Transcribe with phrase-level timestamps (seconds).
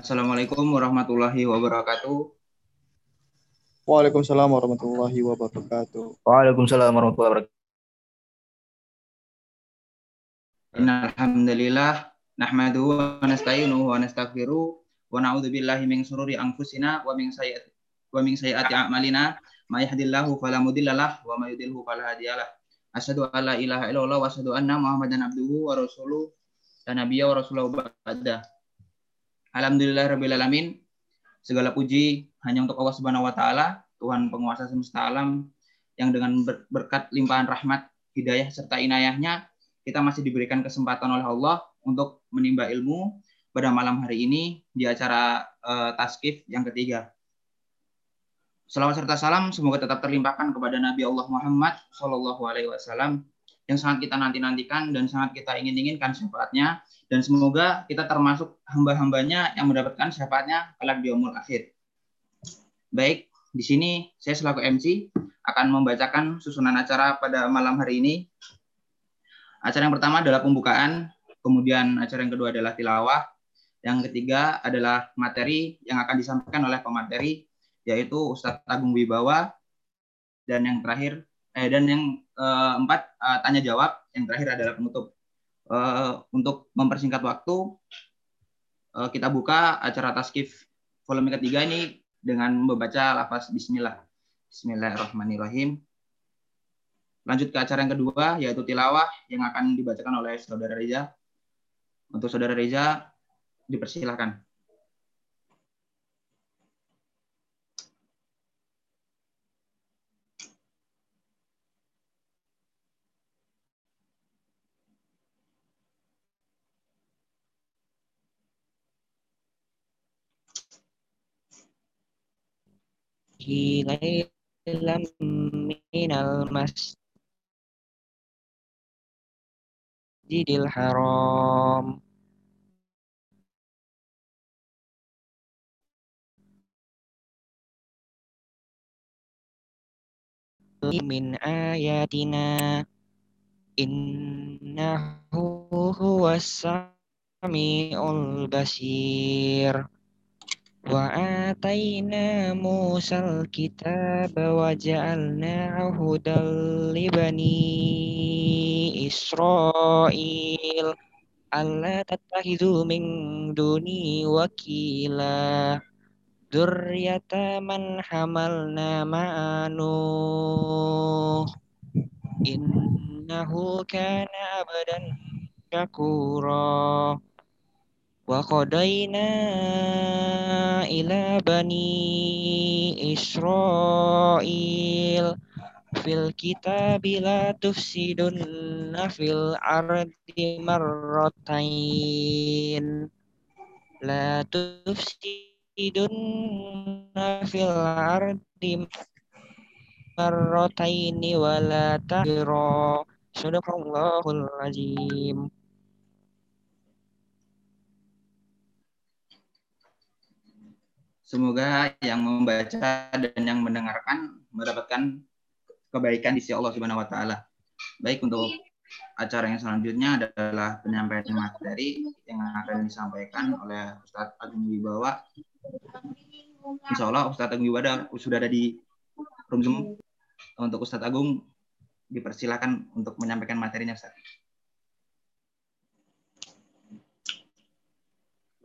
[0.00, 2.32] Assalamualaikum warahmatullahi wabarakatuh.
[3.84, 6.24] Waalaikumsalam warahmatullahi wabarakatuh.
[6.24, 7.58] Waalaikumsalam warahmatullahi wabarakatuh.
[10.80, 14.80] Innalhamdulillah nahmaduhu wa nasta'inuhu wa nastaghfiruh
[15.12, 17.68] wa na'udzu billahi min sururi anfusina wa min sayyiati
[18.08, 19.36] wa min sayyiati a'malina
[19.70, 22.48] fala mudhillalah wa may yudhlilhu fala hadiyalah.
[22.90, 26.34] Asyhadu an la ilaha illallah wa asyhadu anna Muhammadan abduhu wa rasuluh
[26.82, 28.42] dan nabiyya wa rasulahu ba'da.
[29.54, 30.66] Alhamdulillah rabbil alamin.
[31.40, 35.48] Segala puji hanya untuk Allah Subhanahu wa taala, Tuhan penguasa semesta alam
[35.94, 39.48] yang dengan berkat limpahan rahmat, hidayah serta inayahnya
[39.86, 45.46] kita masih diberikan kesempatan oleh Allah untuk menimba ilmu pada malam hari ini di acara
[45.64, 47.10] uh, taskif yang ketiga.
[48.70, 53.26] Selawat serta salam semoga tetap terlimpahkan kepada Nabi Allah Muhammad Shallallahu Alaihi Wasallam
[53.66, 56.78] yang sangat kita nanti-nantikan dan sangat kita ingin-inginkan syafaatnya
[57.10, 61.74] dan semoga kita termasuk hamba-hambanya yang mendapatkan syafaatnya kelak di akhir.
[62.94, 63.90] Baik, di sini
[64.22, 68.30] saya selaku MC akan membacakan susunan acara pada malam hari ini.
[69.66, 71.10] Acara yang pertama adalah pembukaan,
[71.42, 73.34] kemudian acara yang kedua adalah tilawah,
[73.82, 77.49] yang ketiga adalah materi yang akan disampaikan oleh pemateri
[77.88, 79.54] yaitu Ustadz Agung Wibawa
[80.44, 85.14] dan yang terakhir eh, dan yang eh, empat eh, tanya jawab, yang terakhir adalah penutup.
[85.70, 87.56] Eh, untuk mempersingkat waktu
[88.98, 90.66] eh, kita buka acara taskif
[91.06, 94.02] volume ketiga ini dengan membaca lafaz bismillah.
[94.50, 95.78] Bismillahirrahmanirrahim.
[97.22, 101.14] Lanjut ke acara yang kedua yaitu tilawah yang akan dibacakan oleh Saudara Reza.
[102.10, 103.06] Untuk Saudara Reza
[103.70, 104.49] dipersilahkan.
[123.87, 124.97] ليلا
[125.95, 126.97] من المسجد
[130.49, 132.01] الحرام
[140.83, 142.85] من آياتنا
[143.79, 149.87] إنه هو السميع البصير
[150.91, 156.39] وآتينا موسى الكتاب وجعلناه هدى
[156.93, 157.57] لبني
[159.07, 160.87] إسرائيل
[161.55, 163.03] ألا تتخذوا من
[163.53, 165.81] دوني وكيلا
[166.53, 169.33] ذرية من حملنا مع
[169.67, 171.49] نوح
[172.47, 174.99] إنه كان عبدا
[175.73, 177.19] شكورا
[178.29, 179.29] وقضينا
[180.85, 184.65] إلى بني إسرائيل
[185.93, 188.37] في الكتاب لا تفسدن
[189.09, 190.11] في الأرض
[191.79, 192.85] مرتين
[194.01, 196.15] لا تفسدن
[197.45, 198.39] في الأرض
[200.19, 205.49] مرتين ولا تهجرا صدق الله العظيم
[211.30, 215.22] Semoga yang membaca dan yang mendengarkan mendapatkan
[215.94, 217.46] kebaikan di sisi Allah Subhanahu wa taala.
[218.02, 218.50] Baik untuk
[219.14, 225.22] acara yang selanjutnya adalah penyampaian materi yang akan disampaikan oleh Ustadz Agung Wibawa.
[226.90, 228.74] Insya Allah Ustadz Agung Wibawa sudah ada di
[229.54, 229.76] room Zoom.
[230.58, 231.46] Untuk Ustadz Agung
[232.10, 234.18] dipersilakan untuk menyampaikan materinya Ustadz.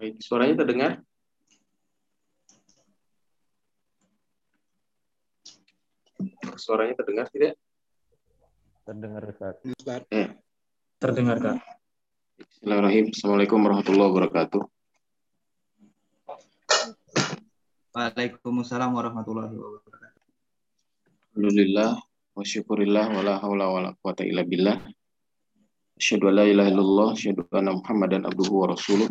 [0.02, 1.06] Baik, suaranya terdengar?
[6.56, 7.60] Suaranya terdengar tidak?
[8.88, 9.60] Terdengar Ustaz.
[10.14, 10.32] Eh.
[10.96, 11.58] Terdengar Kak.
[12.36, 13.06] Bismillahirrahmanirrahim.
[13.12, 14.62] Assalamualaikum warahmatullahi wabarakatuh.
[17.96, 20.22] Waalaikumsalam warahmatullahi wabarakatuh.
[21.36, 22.00] Alhamdulillah
[22.36, 24.80] wa syukurillah wa la hawla wa la quwata illa billah.
[25.96, 29.08] Asyhadu an la ilaha illallah, asyhadu anna Muhammadan abduhu wa rasuluh.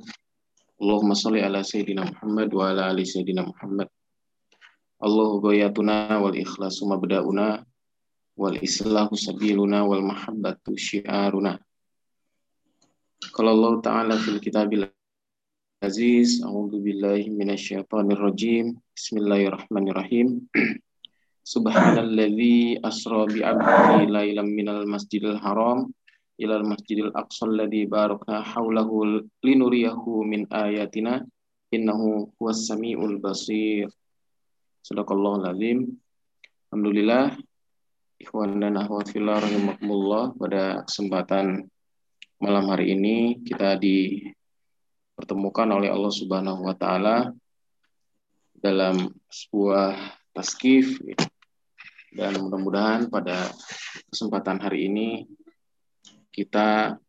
[0.81, 3.89] Allahumma shalli ala sayyidina Muhammad wa ala ali sayyidina Muhammad.
[5.03, 7.67] Allahu ghayatuna wal ikhlasu mabda'una
[8.39, 11.59] wal islahu sabiluna wal mahabbatu syiaruna.
[13.35, 14.87] Qala Allah Ta'ala fil kitabil
[15.83, 18.79] aziz, a'udzu billahi minasyaitonir rajim.
[18.95, 20.47] Bismillahirrahmanirrahim.
[21.43, 25.91] Subhanalladzi asra bi 'abdihi minal masjidil haram
[26.39, 31.23] ilal masjidil aqsa alladzi barakna haulahu linuriyahu min ayatina
[31.71, 33.91] innahu huwas samiul basir.
[34.85, 35.49] Sadaqallahul.
[36.69, 37.41] Alhamdulillah
[38.21, 41.73] ikhwan dan akhwat fillah rahimakumullah pada kesempatan
[42.37, 47.33] malam hari ini kita dipertemukan oleh Allah Subhanahu wa taala
[48.61, 49.97] dalam sebuah
[50.37, 51.01] taskif
[52.13, 53.49] dan mudah-mudahan pada
[54.13, 55.25] kesempatan hari ini
[56.29, 57.01] kita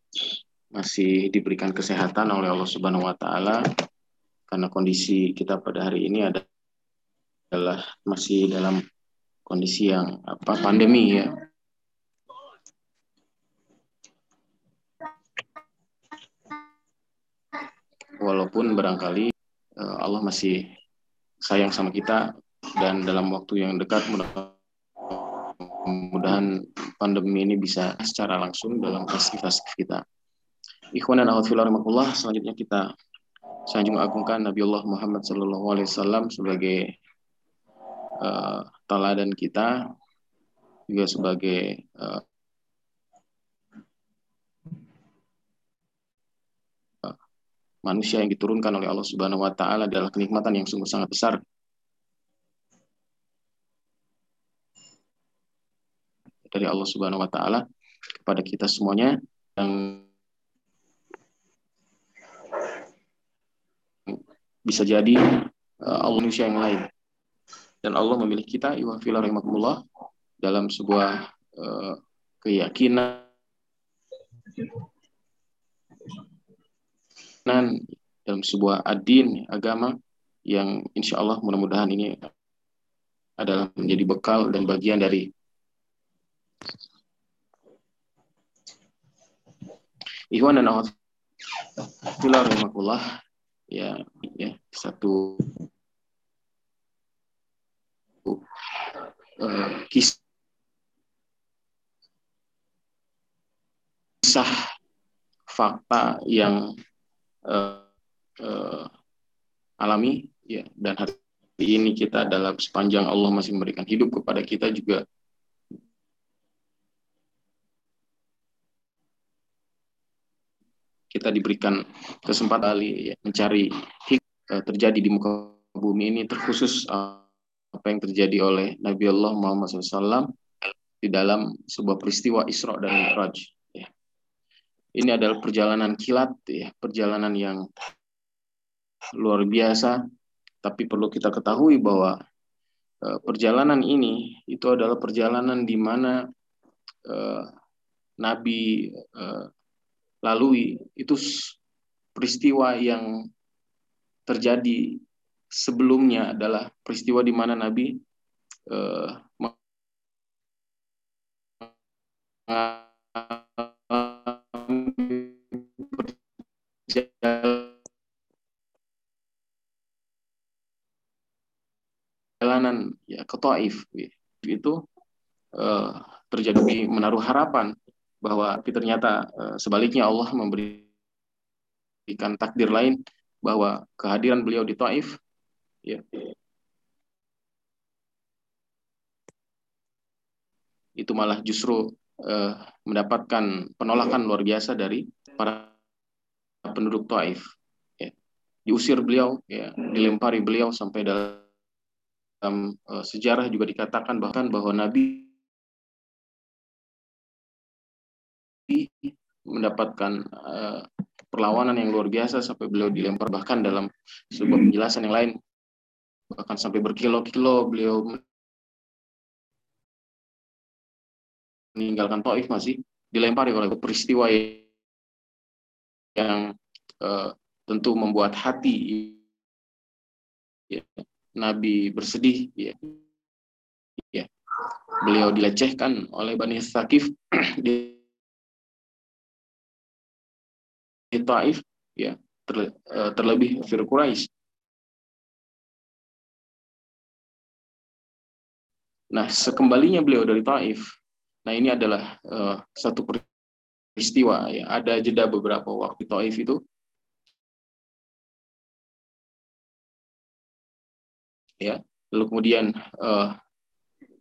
[0.71, 3.67] masih diberikan kesehatan oleh Allah Subhanahu wa taala
[4.47, 6.23] karena kondisi kita pada hari ini
[7.55, 8.83] adalah masih dalam
[9.47, 11.31] kondisi yang apa pandemi ya.
[18.19, 19.31] Walaupun barangkali
[19.79, 20.67] eh, Allah masih
[21.39, 22.35] sayang sama kita
[22.83, 24.27] dan dalam waktu yang dekat mudah
[25.85, 26.65] mudah-mudahan
[26.97, 30.01] pandemi ini bisa secara langsung dalam fasilitas kita.
[30.91, 32.93] Ikhwan dan akhwat selanjutnya kita
[33.69, 36.97] sanjung agungkan Nabi Allah Muhammad sallallahu alaihi wasallam sebagai
[38.19, 39.91] uh, teladan kita
[40.85, 42.21] juga sebagai uh,
[47.85, 51.33] manusia yang diturunkan oleh Allah Subhanahu wa taala adalah kenikmatan yang sungguh sangat besar.
[56.49, 57.69] Dari Allah Subhanahu wa taala
[58.01, 59.21] kepada kita semuanya
[59.53, 60.01] yang
[64.65, 65.13] bisa jadi
[65.77, 66.89] uh, Allah manusia yang lain
[67.85, 69.85] dan Allah memilih kita iwafila rahimakumullah
[70.41, 71.93] dalam sebuah uh,
[72.41, 73.21] keyakinan
[78.25, 79.93] dalam sebuah adin agama
[80.41, 82.17] yang insya Allah mudah-mudahan ini
[83.37, 85.29] adalah menjadi bekal dan bagian dari
[90.33, 90.65] Ikhwan dan
[92.17, 93.21] fillah
[93.69, 94.01] ya
[94.33, 95.37] ya satu
[98.25, 99.69] uh,
[104.25, 104.49] kisah
[105.45, 106.75] fakta yang
[107.47, 107.85] uh,
[108.41, 108.85] uh,
[109.79, 111.15] alami ya dan hari
[111.63, 115.07] ini kita dalam sepanjang Allah masih memberikan hidup kepada kita juga.
[121.15, 121.79] Kita diberikan
[122.19, 123.71] kesempatan ya, mencari
[124.11, 124.19] hik
[124.51, 127.24] uh, terjadi di muka bumi ini terkhusus uh,
[127.75, 130.31] apa yang terjadi oleh Nabi Allah Muhammad SAW
[130.99, 133.35] di dalam sebuah peristiwa Isra dan Mi'raj.
[133.75, 133.87] Ya.
[134.95, 137.67] Ini adalah perjalanan kilat, ya, perjalanan yang
[139.13, 140.07] luar biasa,
[140.63, 142.17] tapi perlu kita ketahui bahwa
[143.05, 146.25] uh, perjalanan ini itu adalah perjalanan di mana
[147.05, 147.43] uh,
[148.17, 149.45] Nabi uh,
[150.25, 151.13] lalui itu
[152.15, 153.29] peristiwa yang
[154.25, 154.97] terjadi
[155.55, 157.95] sebelumnya adalah peristiwa di mana Nabi
[158.67, 159.23] uh,
[172.35, 173.87] perjalanan ya ke Taif
[174.43, 174.83] itu
[175.55, 175.91] uh,
[176.27, 177.71] terjadi menaruh harapan
[178.19, 180.83] bahwa ternyata uh, sebaliknya Allah memberikan
[182.35, 183.07] takdir lain
[183.39, 185.15] bahwa kehadiran beliau di Taif
[185.85, 186.01] ya
[190.95, 191.91] itu malah justru
[192.23, 192.53] uh,
[192.87, 195.03] mendapatkan penolakan luar biasa dari
[195.35, 195.69] para
[196.63, 197.43] penduduk Taif
[197.99, 198.09] ya.
[198.63, 199.75] diusir beliau ya.
[199.75, 205.21] Dilempari beliau sampai dalam uh, sejarah juga dikatakan bahkan bahwa Nabi
[209.45, 210.81] mendapatkan uh,
[211.29, 213.91] perlawanan yang luar biasa sampai beliau dilempar bahkan dalam
[214.33, 215.29] sebuah penjelasan yang lain
[216.31, 218.17] bahkan sampai berkilo-kilo beliau
[221.75, 224.31] meninggalkan Taif masih dilempari oleh peristiwa
[226.15, 226.55] yang
[227.03, 227.29] uh,
[227.67, 229.11] tentu membuat hati
[230.71, 230.81] ya,
[231.35, 232.73] Nabi bersedih ya.
[234.09, 234.25] ya
[235.03, 237.11] beliau dilecehkan oleh Bani Thaqif
[237.65, 237.95] di
[241.15, 241.63] Taif
[241.95, 242.19] ya
[242.51, 244.34] eh, terlebih Fir Quraisy.
[249.15, 250.99] Nah, sekembalinya beliau dari Taif,
[251.47, 254.67] nah ini adalah uh, satu peristiwa ya.
[254.67, 256.59] Ada jeda beberapa waktu Taif itu.
[261.55, 261.79] Ya,
[262.11, 263.39] lalu kemudian uh,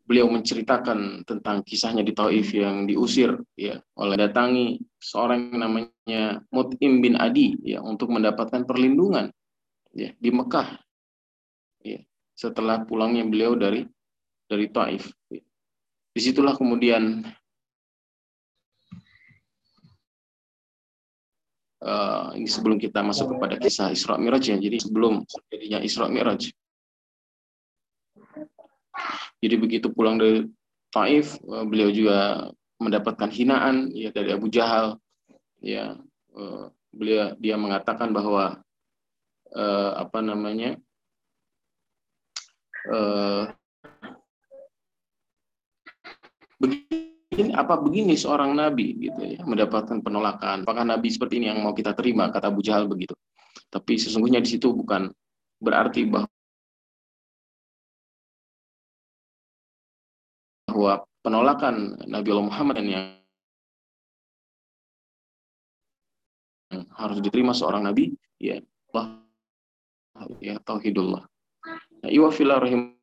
[0.07, 6.23] beliau menceritakan tentang kisahnya di Taif yang diusir ya oleh datangi seorang yang namanya
[6.53, 9.33] Mut'im bin Adi ya untuk mendapatkan perlindungan
[9.97, 10.77] ya di Mekah
[11.81, 12.05] ya
[12.37, 13.89] setelah pulangnya beliau dari
[14.55, 15.11] dari Taif.
[16.15, 17.27] Di situlah kemudian
[21.83, 24.57] uh, ini sebelum kita masuk kepada kisah Isra Miraj ya.
[24.57, 26.55] Jadi sebelum terjadinya Isra Miraj
[29.45, 30.49] jadi begitu pulang dari
[30.89, 32.49] Taif, eh, beliau juga
[32.81, 34.97] mendapatkan hinaan ya dari Abu Jahal.
[35.61, 36.01] Ya,
[36.33, 38.61] eh, beliau dia mengatakan bahwa
[39.95, 40.75] apa namanya
[46.65, 50.63] begini apa begini seorang nabi gitu ya mendapatkan penolakan.
[50.63, 52.31] Apakah nabi seperti ini yang mau kita terima?
[52.31, 53.15] Kata Abu Jahal begitu.
[53.71, 55.11] Tapi sesungguhnya di situ bukan
[55.59, 56.31] berarti bahwa
[61.25, 63.19] penolakan Nabi Allah Muhammad yang
[66.95, 68.59] harus diterima seorang nabi ya
[68.95, 69.23] Allah
[70.39, 71.23] ya tauhidullah.
[72.05, 72.29] Ya, iwa
[72.61, 72.95] rahim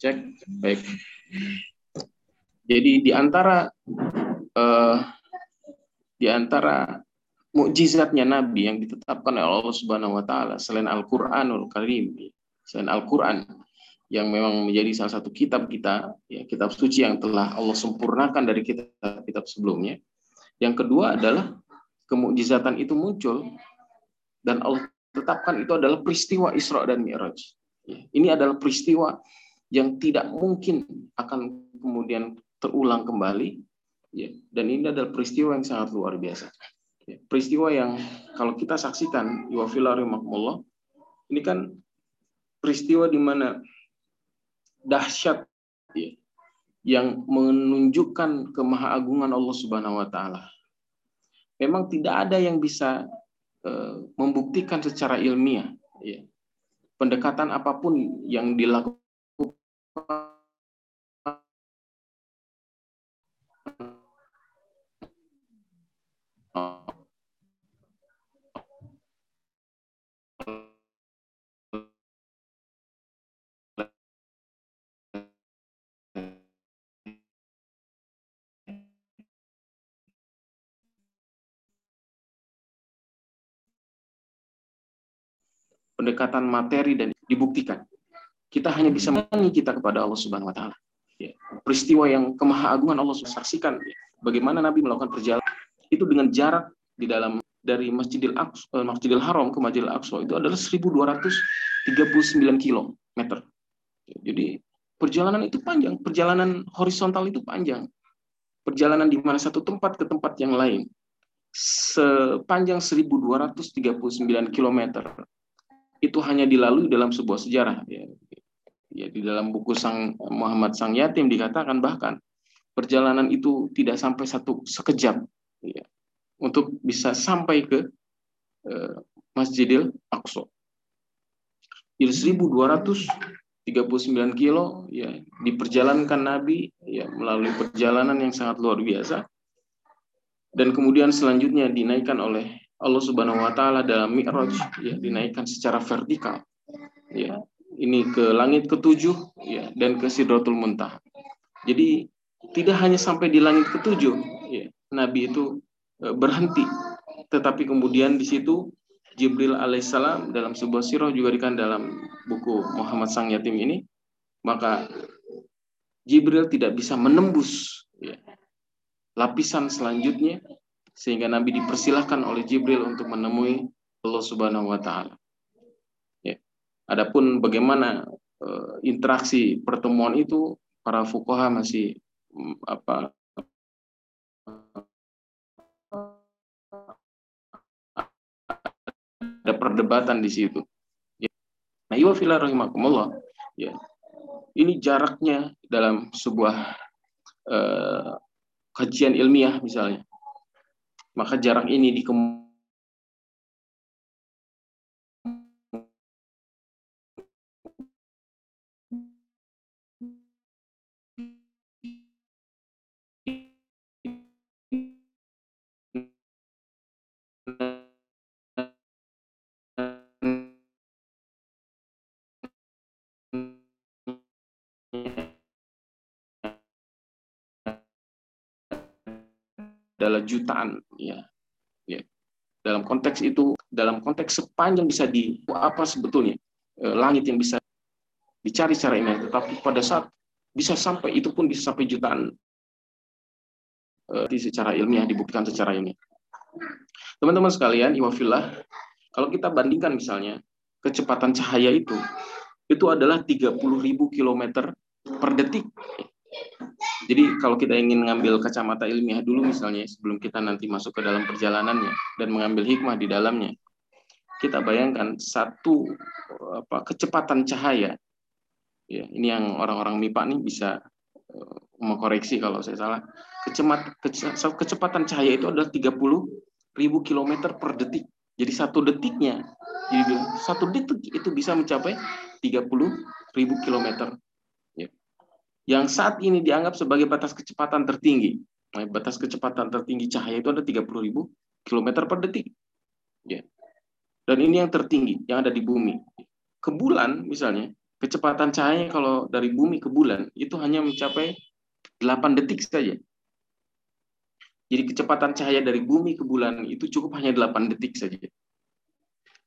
[0.00, 0.16] Cek,
[0.64, 0.80] baik.
[2.64, 3.68] Jadi di antara
[4.56, 4.96] uh,
[6.16, 6.96] di antara
[7.52, 12.16] mukjizatnya Nabi yang ditetapkan oleh Allah Subhanahu Wa Taala selain Al-Quranul Karim,
[12.64, 13.44] selain Al-Quran
[14.08, 18.64] yang memang menjadi salah satu kitab kita, ya, kitab suci yang telah Allah sempurnakan dari
[18.64, 20.00] kitab-kitab sebelumnya.
[20.56, 21.60] Yang kedua adalah
[22.08, 23.52] kemukjizatan itu muncul
[24.40, 27.36] dan Allah tetapkan itu adalah peristiwa Isra dan Mi'raj.
[27.84, 29.20] Ya, ini adalah peristiwa
[29.70, 33.62] yang tidak mungkin akan kemudian terulang kembali
[34.10, 36.50] ya dan ini adalah peristiwa yang sangat luar biasa
[37.06, 37.96] ya, peristiwa yang
[38.34, 39.48] kalau kita saksikan
[41.30, 41.70] ini kan
[42.60, 43.62] peristiwa di mana
[44.84, 45.44] dahsyat
[45.96, 46.10] ya,
[46.84, 50.48] yang menunjukkan kemahagungan Allah Subhanahu wa taala.
[51.60, 53.04] Memang tidak ada yang bisa
[53.68, 55.68] uh, membuktikan secara ilmiah
[56.00, 56.24] ya.
[56.96, 57.96] Pendekatan apa pun
[58.28, 59.00] yang dilakukan
[86.00, 87.84] pendekatan materi dan dibuktikan
[88.50, 90.74] kita hanya bisa menyanyi kita kepada Allah Subhanahu wa taala.
[91.22, 91.30] Ya.
[91.62, 93.96] Peristiwa yang kemahagungan Allah saksikan ya.
[94.26, 95.54] bagaimana Nabi melakukan perjalanan
[95.88, 100.34] itu dengan jarak di dalam dari Masjidil Aqsa, eh, Masjidil Haram ke Masjidil Aqsa itu
[100.34, 103.20] adalah 1239 km.
[104.10, 104.46] Ya, jadi
[104.96, 107.86] perjalanan itu panjang, perjalanan horizontal itu panjang.
[108.64, 110.88] Perjalanan di mana satu tempat ke tempat yang lain
[111.50, 114.80] sepanjang 1239 km
[116.00, 118.06] itu hanya dilalui dalam sebuah sejarah ya
[118.90, 122.18] ya di dalam buku Sang Muhammad Sang Yatim dikatakan bahkan
[122.74, 125.22] perjalanan itu tidak sampai satu sekejap
[125.62, 125.84] ya,
[126.42, 127.86] untuk bisa sampai ke
[128.66, 128.94] uh,
[129.34, 130.46] Masjidil Aqsa.
[132.00, 133.68] Jadi 1239
[134.40, 139.28] kilo ya diperjalankan Nabi ya melalui perjalanan yang sangat luar biasa
[140.56, 146.40] dan kemudian selanjutnya dinaikkan oleh Allah Subhanahu wa taala dalam Mi'raj ya dinaikkan secara vertikal
[147.12, 147.36] ya
[147.78, 150.98] ini ke langit ketujuh ya dan ke Sidratul Muntah.
[151.68, 152.08] Jadi
[152.56, 154.16] tidak hanya sampai di langit ketujuh
[154.48, 155.60] ya, Nabi itu
[156.02, 156.64] e, berhenti
[157.30, 158.72] tetapi kemudian di situ
[159.14, 163.84] Jibril alaihissalam dalam sebuah sirah juga dikan dalam buku Muhammad Sang Yatim ini
[164.40, 164.88] maka
[166.08, 168.16] Jibril tidak bisa menembus ya,
[169.14, 170.40] lapisan selanjutnya
[170.96, 173.68] sehingga Nabi dipersilahkan oleh Jibril untuk menemui
[174.00, 175.19] Allah Subhanahu wa taala.
[176.90, 178.02] Adapun bagaimana
[178.42, 181.94] eh, interaksi pertemuan itu para fukoha masih
[182.34, 183.14] mm, apa
[189.50, 190.62] ada perdebatan di situ.
[191.18, 191.26] Ya.
[191.90, 193.10] Nah, iwa fila rahimakumullah.
[193.58, 193.74] Ya.
[194.54, 196.54] Ini jaraknya dalam sebuah
[197.50, 198.14] uh,
[198.74, 200.06] kajian ilmiah misalnya.
[201.18, 202.39] Maka jarak ini dikemukakan
[230.00, 231.20] adalah jutaan ya.
[231.84, 232.00] Ya.
[232.64, 236.34] Dalam konteks itu dalam konteks sepanjang bisa di apa sebetulnya
[236.80, 237.60] eh, langit yang bisa
[238.40, 240.08] dicari secara ini tetapi pada saat
[240.50, 242.32] bisa sampai itu pun bisa sampai jutaan
[244.10, 245.94] eh, secara ilmiah dibuktikan secara ini
[247.22, 248.58] teman-teman sekalian iwafillah
[249.14, 250.42] kalau kita bandingkan misalnya
[250.82, 251.94] kecepatan cahaya itu
[252.66, 253.60] itu adalah 30.000
[254.10, 254.42] km
[255.20, 255.66] per detik
[257.08, 261.26] jadi kalau kita ingin mengambil kacamata ilmiah dulu misalnya sebelum kita nanti masuk ke dalam
[261.26, 263.50] perjalanannya dan mengambil hikmah di dalamnya,
[264.38, 265.90] kita bayangkan satu
[266.54, 267.98] apa kecepatan cahaya.
[268.90, 270.82] Ya, ini yang orang-orang MIPA nih bisa
[271.30, 273.00] uh, mengkoreksi kalau saya salah.
[273.40, 273.96] Kecemat,
[274.36, 275.96] kecepatan cahaya itu adalah 30
[276.76, 278.04] ribu kilometer per detik.
[278.36, 279.40] Jadi satu detiknya,
[279.88, 281.96] jadi satu detik itu bisa mencapai
[282.40, 282.68] 30
[283.36, 284.16] ribu kilometer
[285.68, 288.40] yang saat ini dianggap sebagai batas kecepatan tertinggi.
[288.76, 290.86] Nah, batas kecepatan tertinggi cahaya itu ada 30.000
[291.66, 292.46] km per detik.
[293.26, 293.42] Ya.
[294.24, 295.98] Dan ini yang tertinggi, yang ada di bumi.
[296.62, 301.34] Ke bulan misalnya, kecepatan cahaya kalau dari bumi ke bulan itu hanya mencapai
[301.98, 302.94] 8 detik saja.
[304.70, 308.22] Jadi kecepatan cahaya dari bumi ke bulan itu cukup hanya 8 detik saja.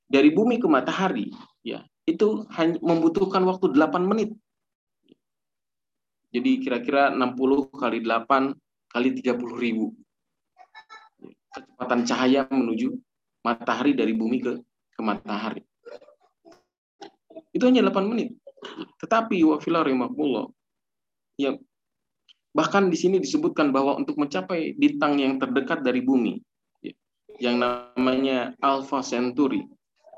[0.04, 1.32] Dari bumi ke matahari,
[1.64, 4.36] ya itu hanya membutuhkan waktu 8 menit
[6.34, 8.58] jadi kira-kira 60 kali 8
[8.90, 9.94] kali 30 ribu.
[11.54, 12.90] Kecepatan cahaya menuju
[13.46, 14.58] matahari dari bumi ke,
[14.98, 15.62] ke matahari.
[17.54, 18.34] Itu hanya 8 menit.
[18.98, 19.62] Tetapi wa
[21.38, 21.54] ya
[22.54, 26.38] bahkan di sini disebutkan bahwa untuk mencapai bintang yang terdekat dari bumi
[26.86, 26.94] ya,
[27.42, 29.66] yang namanya Alpha Centauri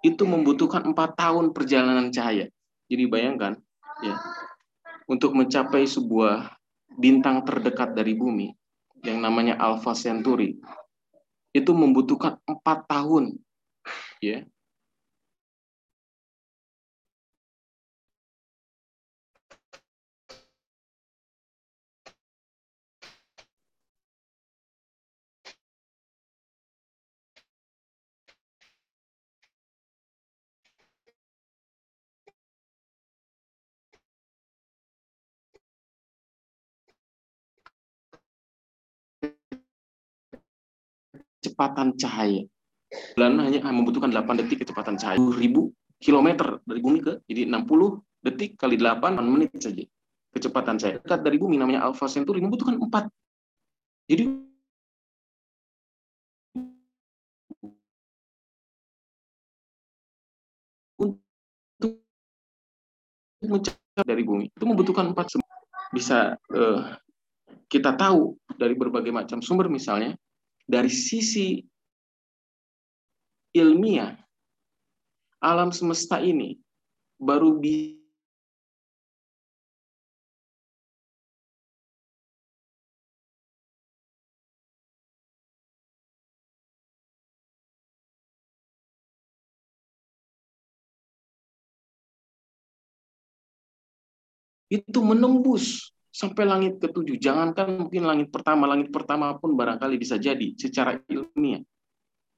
[0.03, 2.51] itu membutuhkan empat tahun perjalanan cahaya.
[2.91, 3.55] Jadi bayangkan
[4.03, 4.15] ya
[5.05, 6.53] untuk mencapai sebuah
[6.97, 8.53] bintang terdekat dari bumi
[9.05, 10.57] yang namanya Alpha Centauri.
[11.55, 13.37] Itu membutuhkan empat tahun
[14.19, 14.43] ya
[41.45, 42.41] kecepatan cahaya.
[43.13, 45.21] Bulan hanya membutuhkan 8 detik kecepatan cahaya.
[45.21, 45.69] 1000
[46.01, 49.85] kilometer dari bumi ke jadi 60 detik kali 8 menit saja
[50.33, 50.97] kecepatan cahaya.
[50.97, 53.05] Dekat dari bumi namanya Alpha Centauri membutuhkan 4.
[54.09, 54.23] Jadi
[60.97, 62.01] untuk
[63.45, 65.37] mencapai dari bumi itu membutuhkan empat
[65.93, 66.97] bisa uh,
[67.69, 70.17] kita tahu dari berbagai macam sumber misalnya
[70.65, 71.61] dari sisi
[73.53, 74.17] ilmiah
[75.39, 76.57] alam semesta ini
[77.21, 77.95] baru bisa
[94.75, 97.19] itu menembus sampai langit ketujuh.
[97.19, 101.59] Jangankan mungkin langit pertama, langit pertama pun barangkali bisa jadi secara ilmiah.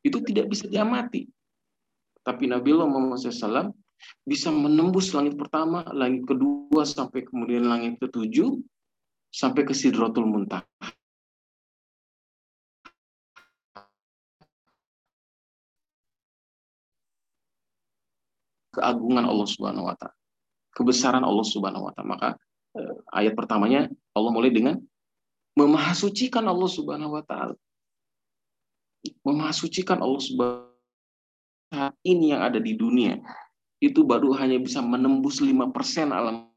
[0.01, 1.29] Itu tidak bisa diamati.
[2.25, 3.69] Tapi Nabi Muhammad SAW
[4.25, 8.57] bisa menembus langit pertama, langit kedua, sampai kemudian langit ketujuh,
[9.29, 10.65] sampai ke Sidratul Muntaha.
[18.73, 20.13] Keagungan Allah Subhanahu wa taala.
[20.73, 22.09] Kebesaran Allah Subhanahu wa taala.
[22.13, 22.29] Maka
[23.11, 24.81] ayat pertamanya Allah mulai dengan
[25.57, 27.55] memahasucikan Allah Subhanahu wa taala.
[29.23, 30.67] Memahasucikan Allah Subhanahu
[31.67, 33.19] saat ini yang ada di dunia
[33.83, 35.59] itu baru hanya bisa menembus 5%
[36.09, 36.47] alam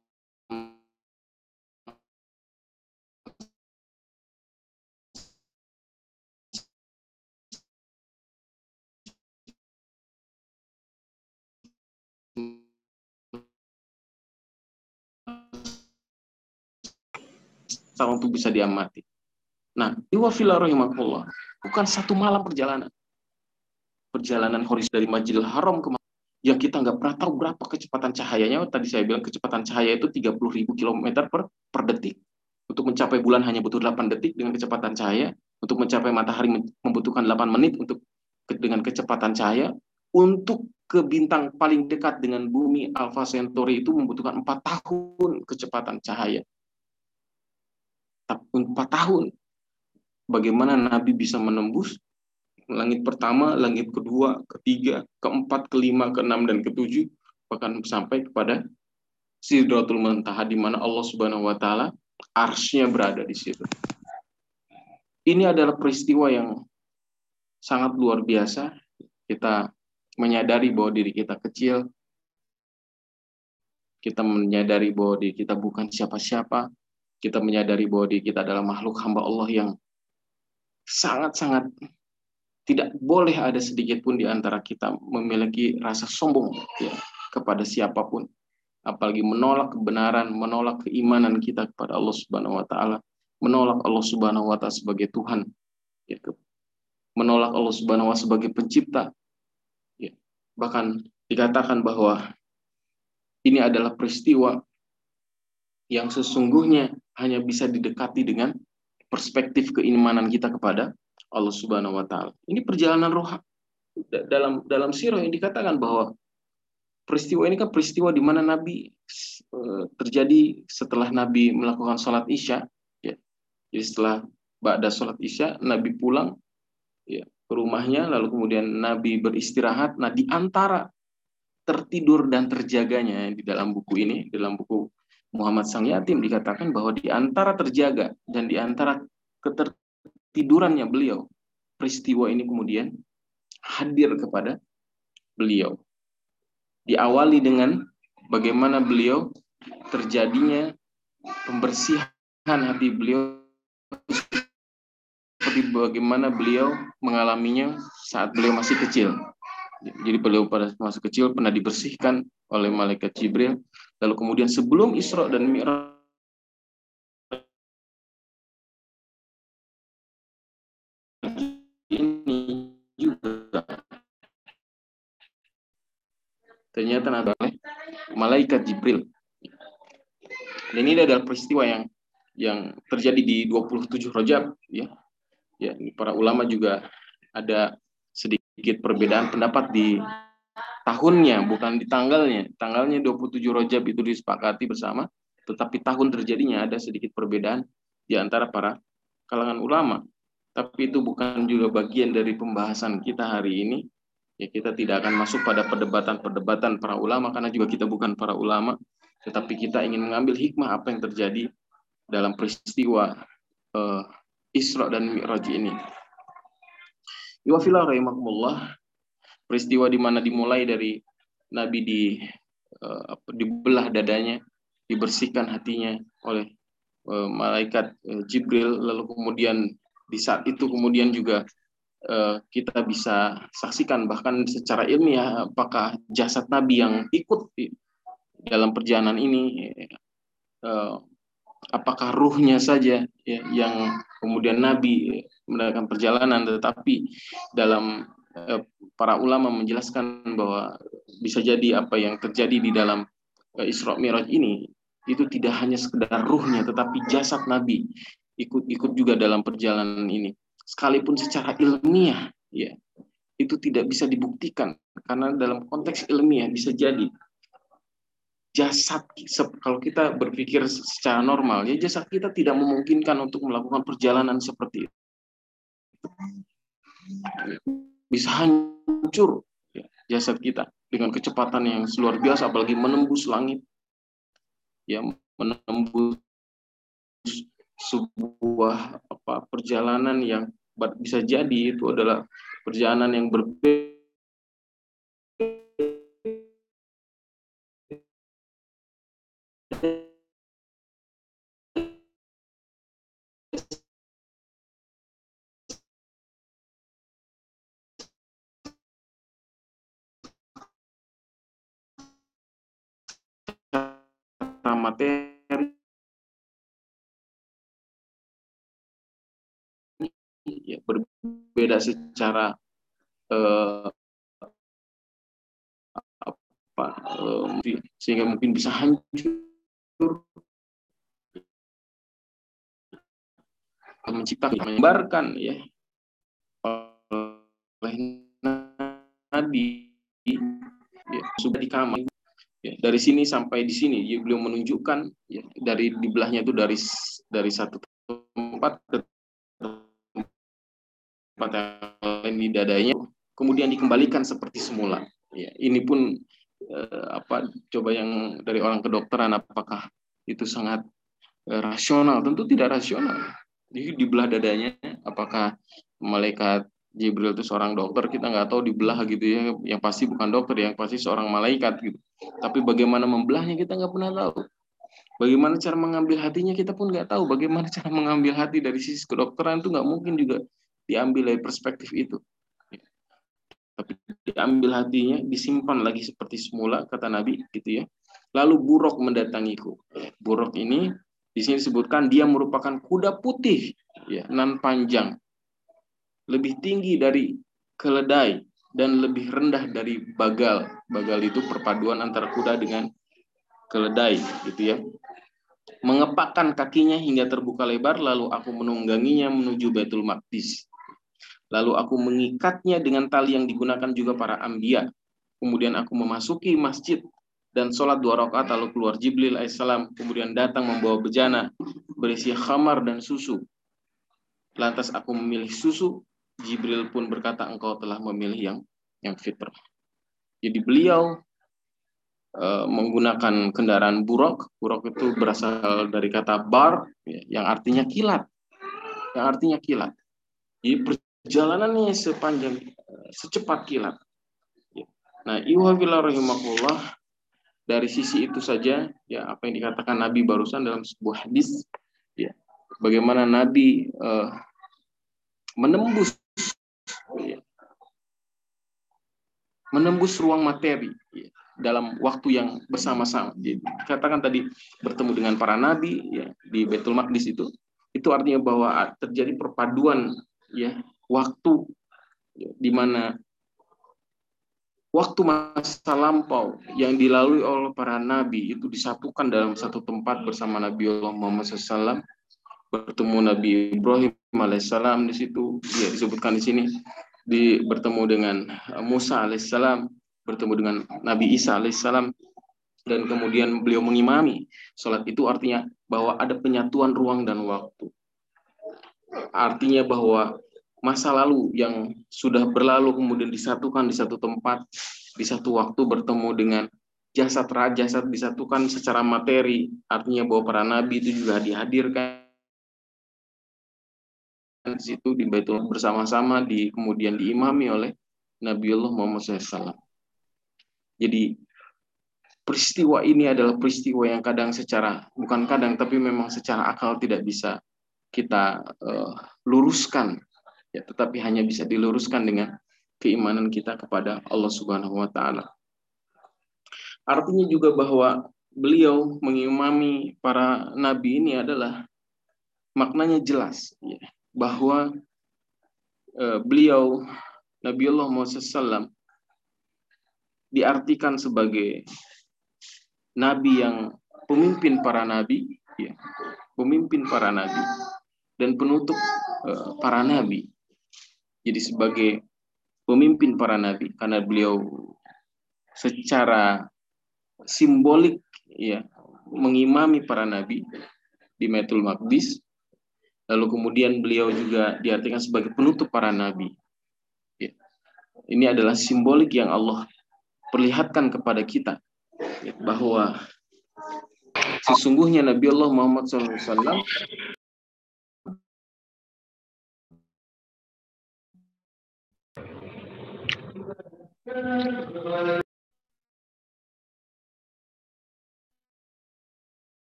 [18.00, 19.04] besar untuk bisa diamati.
[19.76, 21.28] Nah, iwafila rahimakumullah,
[21.60, 22.88] bukan satu malam perjalanan.
[24.08, 25.92] Perjalanan horis dari Majidil Haram ke
[26.40, 28.64] yang kita nggak pernah tahu berapa kecepatan cahayanya.
[28.72, 30.40] Tadi saya bilang kecepatan cahaya itu 30.000
[30.72, 32.16] km per, per detik.
[32.72, 35.36] Untuk mencapai bulan hanya butuh 8 detik dengan kecepatan cahaya.
[35.60, 36.48] Untuk mencapai matahari
[36.80, 38.00] membutuhkan 8 menit untuk
[38.48, 39.76] dengan kecepatan cahaya.
[40.16, 46.40] Untuk ke bintang paling dekat dengan bumi Alpha Centauri itu membutuhkan 4 tahun kecepatan cahaya.
[48.38, 49.34] 4 tahun.
[50.30, 51.98] Bagaimana Nabi bisa menembus
[52.70, 57.10] langit pertama, langit kedua, ketiga, keempat, kelima, keenam, dan ketujuh,
[57.50, 58.62] bahkan sampai kepada
[59.42, 61.90] Sidratul Muntaha di mana Allah Subhanahu wa taala
[62.36, 63.66] arsnya berada di situ.
[65.26, 66.62] Ini adalah peristiwa yang
[67.58, 68.70] sangat luar biasa.
[69.26, 69.66] Kita
[70.20, 71.88] menyadari bahwa diri kita kecil,
[74.00, 76.68] kita menyadari bahwa diri kita bukan siapa-siapa,
[77.20, 79.70] kita menyadari bahwa diri kita adalah makhluk hamba Allah yang
[80.88, 81.68] sangat-sangat
[82.64, 86.92] tidak boleh ada sedikit pun di antara kita memiliki rasa sombong ya,
[87.32, 88.28] kepada siapa pun.
[88.80, 92.96] Apalagi menolak kebenaran, menolak keimanan kita kepada Allah Subhanahu wa taala,
[93.44, 95.44] menolak Allah Subhanahu wa taala sebagai Tuhan.
[96.08, 96.16] Ya,
[97.18, 99.12] menolak Allah Subhanahu wa sebagai pencipta.
[100.00, 100.16] Ya,
[100.56, 102.32] bahkan dikatakan bahwa
[103.44, 104.64] ini adalah peristiwa
[105.90, 108.54] yang sesungguhnya hanya bisa didekati dengan
[109.10, 110.94] perspektif keimanan kita kepada
[111.34, 112.32] Allah Subhanahu wa taala.
[112.46, 113.26] Ini perjalanan roh
[114.30, 116.14] dalam dalam sirah yang dikatakan bahwa
[117.04, 122.62] peristiwa ini kan peristiwa di mana Nabi eh, terjadi setelah Nabi melakukan sholat Isya
[123.02, 123.18] ya.
[123.74, 124.22] Jadi setelah
[124.62, 126.38] ba'da sholat Isya Nabi pulang
[127.10, 129.98] ya ke rumahnya lalu kemudian Nabi beristirahat.
[129.98, 130.86] Nah, di antara
[131.66, 134.86] tertidur dan terjaganya di dalam buku ini, dalam buku
[135.30, 138.98] Muhammad Sang Yatim dikatakan bahwa di antara terjaga dan di antara
[139.38, 139.70] keter
[140.34, 141.30] tidurannya beliau,
[141.78, 142.90] peristiwa ini kemudian
[143.62, 144.58] hadir kepada
[145.38, 145.78] beliau.
[146.84, 147.86] Diawali dengan
[148.26, 149.30] bagaimana beliau
[149.94, 150.74] terjadinya
[151.46, 152.10] pembersihan
[152.46, 153.38] hati beliau
[155.38, 156.70] seperti bagaimana beliau
[157.02, 159.14] mengalaminya saat beliau masih kecil.
[159.80, 162.20] Jadi beliau pada masa kecil pernah dibersihkan
[162.52, 163.64] oleh malaikat Jibril.
[164.00, 165.96] Lalu kemudian sebelum Isra dan Mi'raj
[171.88, 173.64] ini juga
[176.76, 177.32] ternyata ada
[178.12, 179.08] malaikat Jibril.
[180.70, 181.82] Dan ini adalah peristiwa yang
[182.38, 184.86] yang terjadi di 27 Rojab ya.
[185.60, 186.88] Ya, para ulama juga
[187.36, 187.76] ada
[188.54, 189.96] sedikit perbedaan pendapat di
[190.84, 192.50] tahunnya bukan di tanggalnya.
[192.58, 195.06] Tanggalnya 27 Rojab itu disepakati bersama,
[195.46, 197.64] tetapi tahun terjadinya ada sedikit perbedaan
[198.04, 198.78] di antara para
[199.30, 199.96] kalangan ulama.
[200.50, 203.78] Tapi itu bukan juga bagian dari pembahasan kita hari ini.
[204.40, 208.72] Ya, kita tidak akan masuk pada perdebatan-perdebatan para ulama karena juga kita bukan para ulama,
[209.20, 211.52] tetapi kita ingin mengambil hikmah apa yang terjadi
[212.08, 213.20] dalam peristiwa
[213.76, 214.02] uh,
[214.56, 215.70] Isra dan Mi'raj ini.
[217.46, 218.76] Iwafillah rahimahumullah,
[219.48, 221.00] peristiwa di mana dimulai dari
[221.50, 222.02] Nabi di
[222.84, 224.38] uh, dibelah dadanya,
[224.86, 225.96] dibersihkan hatinya
[226.28, 226.52] oleh
[227.08, 229.72] uh, malaikat uh, Jibril, lalu kemudian
[230.10, 231.46] di saat itu kemudian juga
[232.10, 237.70] uh, kita bisa saksikan bahkan secara ilmiah apakah jasad Nabi yang ikut di
[238.42, 239.70] dalam perjalanan ini
[240.66, 240.98] uh,
[241.70, 247.10] apakah ruhnya saja ya, yang kemudian Nabi melakukan perjalanan tetapi
[247.52, 248.06] dalam
[248.38, 248.62] uh,
[248.94, 250.78] para ulama menjelaskan bahwa
[251.20, 253.04] bisa jadi apa yang terjadi di dalam
[253.58, 254.70] uh, Isra Mi'raj ini
[255.10, 257.90] itu tidak hanya sekedar ruhnya tetapi jasad Nabi
[258.40, 260.32] ikut-ikut juga dalam perjalanan ini.
[260.64, 262.72] Sekalipun secara ilmiah, ya
[263.40, 264.76] itu tidak bisa dibuktikan
[265.08, 267.08] karena dalam konteks ilmiah bisa jadi
[268.52, 269.08] jasad
[269.64, 274.96] kalau kita berpikir secara normal ya jasad kita tidak memungkinkan untuk melakukan perjalanan seperti itu
[278.10, 283.62] bisa hancur ya, jasad kita dengan kecepatan yang luar biasa apalagi menembus langit.
[284.90, 285.06] Ya
[285.38, 286.18] menembus
[287.80, 290.50] sebuah apa perjalanan yang
[290.98, 292.26] bisa jadi itu adalah
[292.66, 293.99] perjalanan yang berbeda
[321.50, 322.54] berbeda secara
[323.30, 323.88] eh,
[326.24, 326.86] apa
[327.18, 330.24] eh, sehingga mungkin bisa hancur.
[334.10, 335.54] Menciptakan menyebarkan ya.
[336.66, 337.94] Oleh
[339.30, 339.92] Nabi
[340.26, 342.10] ya, sudah di kamar
[342.64, 346.74] ya, dari sini sampai di sini ya, beliau menunjukkan ya, dari di belahnya itu dari
[347.30, 347.78] dari satu
[348.34, 348.98] tempat ke
[351.48, 352.96] yang lain di dadanya
[353.40, 355.00] kemudian dikembalikan seperti semula.
[355.32, 356.20] Ya, ini pun
[356.68, 359.88] eh, apa coba yang dari orang kedokteran apakah
[360.28, 360.84] itu sangat
[361.48, 362.20] eh, rasional?
[362.20, 363.16] Tentu tidak rasional.
[363.72, 364.76] Jadi di belah dadanya
[365.08, 365.56] apakah
[366.02, 369.40] malaikat Jibril itu seorang dokter kita nggak tahu dibelah gitu ya.
[369.62, 371.96] Yang pasti bukan dokter yang pasti seorang malaikat gitu.
[372.42, 374.44] Tapi bagaimana membelahnya kita nggak pernah tahu.
[375.22, 377.30] Bagaimana cara mengambil hatinya kita pun nggak tahu.
[377.30, 380.42] Bagaimana cara mengambil hati dari sisi kedokteran itu nggak mungkin juga
[380.90, 382.18] diambil dari perspektif itu
[383.78, 387.84] tapi diambil hatinya disimpan lagi seperti semula kata Nabi gitu ya
[388.34, 389.78] lalu buruk mendatangiku
[390.18, 390.90] buruk ini
[391.30, 393.72] di sini disebutkan dia merupakan kuda putih
[394.10, 395.14] ya nan panjang
[396.30, 397.34] lebih tinggi dari
[397.74, 398.38] keledai
[398.70, 400.70] dan lebih rendah dari bagal.
[400.86, 402.86] Bagal itu perpaduan antara kuda dengan
[403.70, 404.76] keledai, gitu ya.
[405.82, 410.69] Mengepakkan kakinya hingga terbuka lebar, lalu aku menungganginya menuju Baitul Maqdis.
[411.50, 414.86] Lalu aku mengikatnya dengan tali yang digunakan juga para ambia.
[415.42, 417.02] Kemudian aku memasuki masjid
[417.50, 421.50] dan sholat dua rakaat lalu keluar Jibril alaihissalam kemudian datang membawa bejana
[421.98, 423.42] berisi khamar dan susu.
[424.54, 426.06] Lantas aku memilih susu
[426.40, 428.58] Jibril pun berkata, engkau telah memilih yang
[429.04, 429.52] yang fitrah.
[430.40, 431.20] Jadi beliau
[432.32, 434.48] e, menggunakan kendaraan buruk.
[434.56, 438.24] Buruk itu berasal dari kata bar, ya, yang artinya kilat.
[439.12, 439.92] Yang artinya kilat.
[440.64, 440.74] Jadi
[441.24, 443.96] perjalanannya sepanjang, eh, secepat kilat.
[444.72, 444.86] Ya.
[445.28, 446.78] Nah, iwafillah rahimahullah,
[447.68, 451.62] dari sisi itu saja, ya apa yang dikatakan Nabi barusan dalam sebuah hadis,
[452.18, 452.34] ya,
[452.82, 454.34] bagaimana Nabi uh,
[455.54, 456.18] menembus
[459.70, 463.30] menembus ruang materi ya, dalam waktu yang bersama-sama.
[463.38, 464.46] Jadi katakan tadi
[464.82, 467.46] bertemu dengan para nabi ya, di Betul Maqdis itu,
[467.94, 470.10] itu artinya bahwa terjadi perpaduan
[470.50, 470.74] ya
[471.10, 471.66] waktu
[472.38, 473.18] di mana
[474.94, 480.86] waktu masa lampau yang dilalui oleh para nabi itu disatukan dalam satu tempat bersama Nabi
[480.86, 481.98] Allah Muhammad SAW
[482.70, 486.62] bertemu Nabi Ibrahim alaihissalam di situ ya disebutkan di sini
[487.30, 488.36] di bertemu dengan
[488.82, 489.86] Musa alaihissalam,
[490.26, 492.10] bertemu dengan Nabi Isa alaihissalam,
[492.88, 494.50] dan kemudian beliau mengimami.
[494.74, 497.92] Sholat itu artinya bahwa ada penyatuan ruang dan waktu.
[499.30, 500.42] Artinya bahwa
[500.80, 504.64] masa lalu yang sudah berlalu kemudian disatukan di satu tempat,
[505.16, 506.64] di satu waktu bertemu dengan
[507.12, 512.24] jasad raja, jasad disatukan secara materi, artinya bahwa para nabi itu juga dihadirkan
[514.60, 517.90] di situ di Baitul bersama-sama di kemudian diimami oleh
[518.44, 519.72] Nabiullah Muhammad SAW.
[521.00, 521.32] Jadi
[522.44, 527.56] peristiwa ini adalah peristiwa yang kadang secara bukan kadang tapi memang secara akal tidak bisa
[528.10, 529.14] kita uh,
[529.46, 530.18] luruskan
[530.70, 532.58] ya tetapi hanya bisa diluruskan dengan
[533.00, 535.50] keimanan kita kepada Allah Subhanahu wa taala.
[537.08, 541.86] Artinya juga bahwa beliau mengimami para nabi ini adalah
[542.74, 543.98] maknanya jelas ya
[544.30, 544.94] bahwa
[546.18, 547.02] uh, beliau
[547.60, 548.88] Nabiullah Muhammad SAW
[550.48, 551.84] diartikan sebagai
[553.14, 553.92] nabi yang
[554.24, 555.92] pemimpin para nabi, ya,
[556.56, 557.62] pemimpin para nabi
[558.40, 558.96] dan penutup
[559.44, 560.48] uh, para nabi.
[561.40, 562.10] Jadi sebagai
[562.84, 564.60] pemimpin para nabi karena beliau
[565.72, 566.68] secara
[567.48, 568.84] simbolik ya
[569.30, 570.66] mengimami para nabi
[571.40, 572.42] di Metul Maqdis
[573.30, 576.50] Lalu kemudian beliau juga diartikan sebagai penutup para nabi.
[577.38, 577.54] Ya.
[578.26, 579.86] Ini adalah simbolik yang Allah
[580.50, 581.78] perlihatkan kepada kita
[582.42, 583.22] ya, bahwa
[584.66, 586.82] sesungguhnya Nabi Allah Muhammad SAW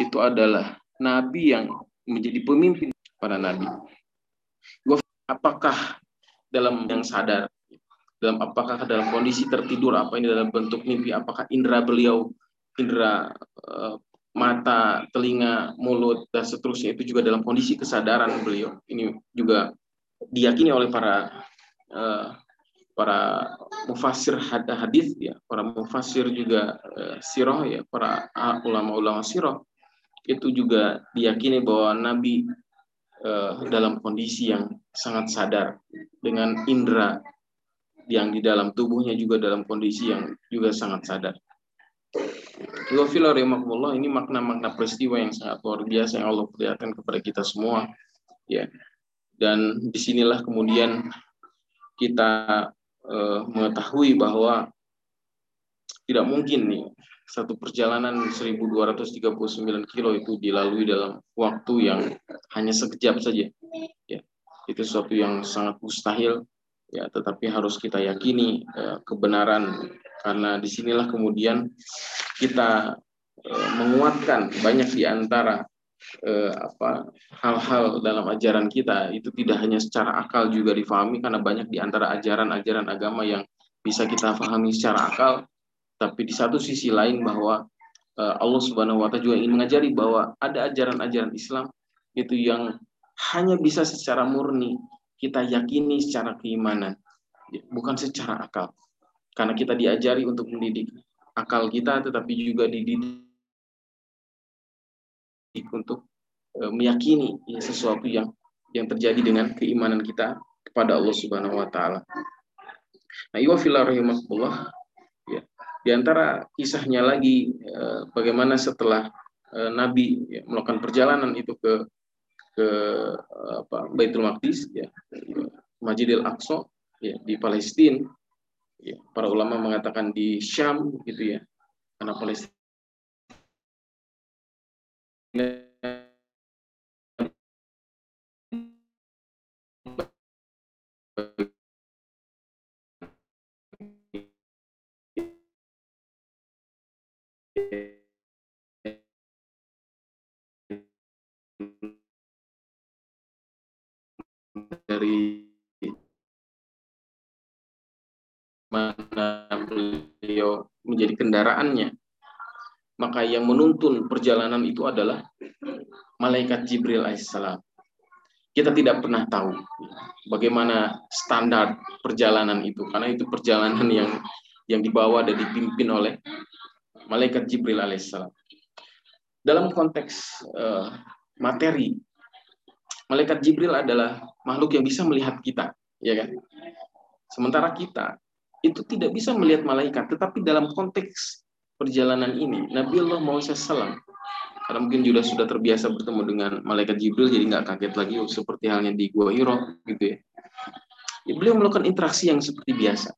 [0.00, 1.68] itu adalah nabi yang
[2.08, 3.68] menjadi pemimpin para nabi.
[5.30, 6.02] Apakah
[6.50, 7.46] dalam yang sadar,
[8.18, 12.34] dalam apakah dalam kondisi tertidur, apa ini dalam bentuk mimpi, apakah indera beliau,
[12.74, 13.30] indera
[13.62, 13.94] uh,
[14.34, 18.74] mata, telinga, mulut dan seterusnya itu juga dalam kondisi kesadaran beliau.
[18.90, 19.70] Ini juga
[20.26, 21.30] diyakini oleh para
[21.94, 22.34] uh,
[23.00, 23.56] para
[23.88, 28.28] mufasir hadis ya, para mufasir juga uh, sirah ya, para
[28.68, 29.56] ulama-ulama sirah
[30.28, 32.44] itu juga diyakini bahwa Nabi
[33.24, 35.80] uh, dalam kondisi yang sangat sadar
[36.20, 37.24] dengan indera
[38.04, 41.34] yang di dalam tubuhnya juga dalam kondisi yang juga sangat sadar.
[42.92, 43.32] Wafillah
[43.96, 47.88] ini makna-makna peristiwa yang sangat luar biasa yang Allah perlihatkan kepada kita semua.
[48.50, 48.68] Ya,
[49.40, 51.08] dan di sinilah kemudian
[52.02, 52.66] kita
[53.06, 54.68] uh, mengetahui bahwa
[56.04, 56.84] tidak mungkin nih
[57.30, 62.00] satu perjalanan 1239 kilo itu dilalui dalam waktu yang
[62.58, 63.46] hanya sekejap saja.
[64.10, 64.18] Ya,
[64.66, 66.42] itu sesuatu yang sangat mustahil
[66.90, 69.94] ya tetapi harus kita yakini uh, kebenaran
[70.26, 71.70] karena di sinilah kemudian
[72.42, 72.98] kita
[73.46, 75.62] uh, menguatkan banyak di antara
[76.26, 77.08] uh, apa
[77.40, 82.12] hal-hal dalam ajaran kita itu tidak hanya secara akal juga difahami karena banyak di antara
[82.16, 83.42] ajaran-ajaran agama yang
[83.80, 85.32] bisa kita pahami secara akal
[86.00, 87.68] tapi di satu sisi lain bahwa
[88.20, 91.72] Allah Subhanahu wa taala juga ingin mengajari bahwa ada ajaran-ajaran Islam
[92.12, 92.76] itu yang
[93.32, 94.76] hanya bisa secara murni
[95.20, 96.96] kita yakini secara keimanan,
[97.68, 98.72] bukan secara akal.
[99.36, 100.88] Karena kita diajari untuk mendidik
[101.36, 103.29] akal kita, tetapi juga dididik
[105.70, 106.06] untuk
[106.54, 108.30] e, meyakini ya, sesuatu yang
[108.70, 112.06] yang terjadi dengan keimanan kita kepada Allah Subhanahu wa taala.
[113.34, 114.70] Nah, iwafillah rahimahullah
[115.26, 115.42] ya.
[115.82, 117.82] Di antara kisahnya lagi e,
[118.14, 119.10] bagaimana setelah
[119.50, 121.86] e, Nabi ya, melakukan perjalanan itu ke
[122.50, 122.68] ke
[123.62, 124.90] apa Baitul Maqdis ya
[125.78, 126.66] Masjidil Aqsa
[126.98, 128.02] ya di Palestina
[128.76, 131.40] ya para ulama mengatakan di Syam gitu ya
[131.96, 132.59] karena Palestina
[135.30, 135.62] dari
[158.70, 161.94] mana beliau menjadi kendaraannya
[163.00, 165.24] maka yang menuntun perjalanan itu adalah
[166.20, 167.56] malaikat Jibril alaihissalam
[168.52, 169.56] kita tidak pernah tahu
[170.28, 174.10] bagaimana standar perjalanan itu karena itu perjalanan yang
[174.68, 176.20] yang dibawa dan dipimpin oleh
[177.08, 178.28] malaikat Jibril alaihissalam
[179.40, 180.92] dalam konteks uh,
[181.40, 181.96] materi
[183.10, 186.30] malaikat Jibril adalah makhluk yang bisa melihat kita, ya kan?
[187.26, 188.14] Sementara kita
[188.62, 191.42] itu tidak bisa melihat malaikat, tetapi dalam konteks
[191.80, 193.96] perjalanan ini, Nabi Allah Muhammad SAW,
[194.68, 198.92] karena mungkin juga sudah terbiasa bertemu dengan malaikat Jibril, jadi nggak kaget lagi seperti halnya
[198.92, 200.16] di Gua Hiro, gitu ya.
[201.24, 201.32] ya.
[201.32, 203.16] Beliau melakukan interaksi yang seperti biasa.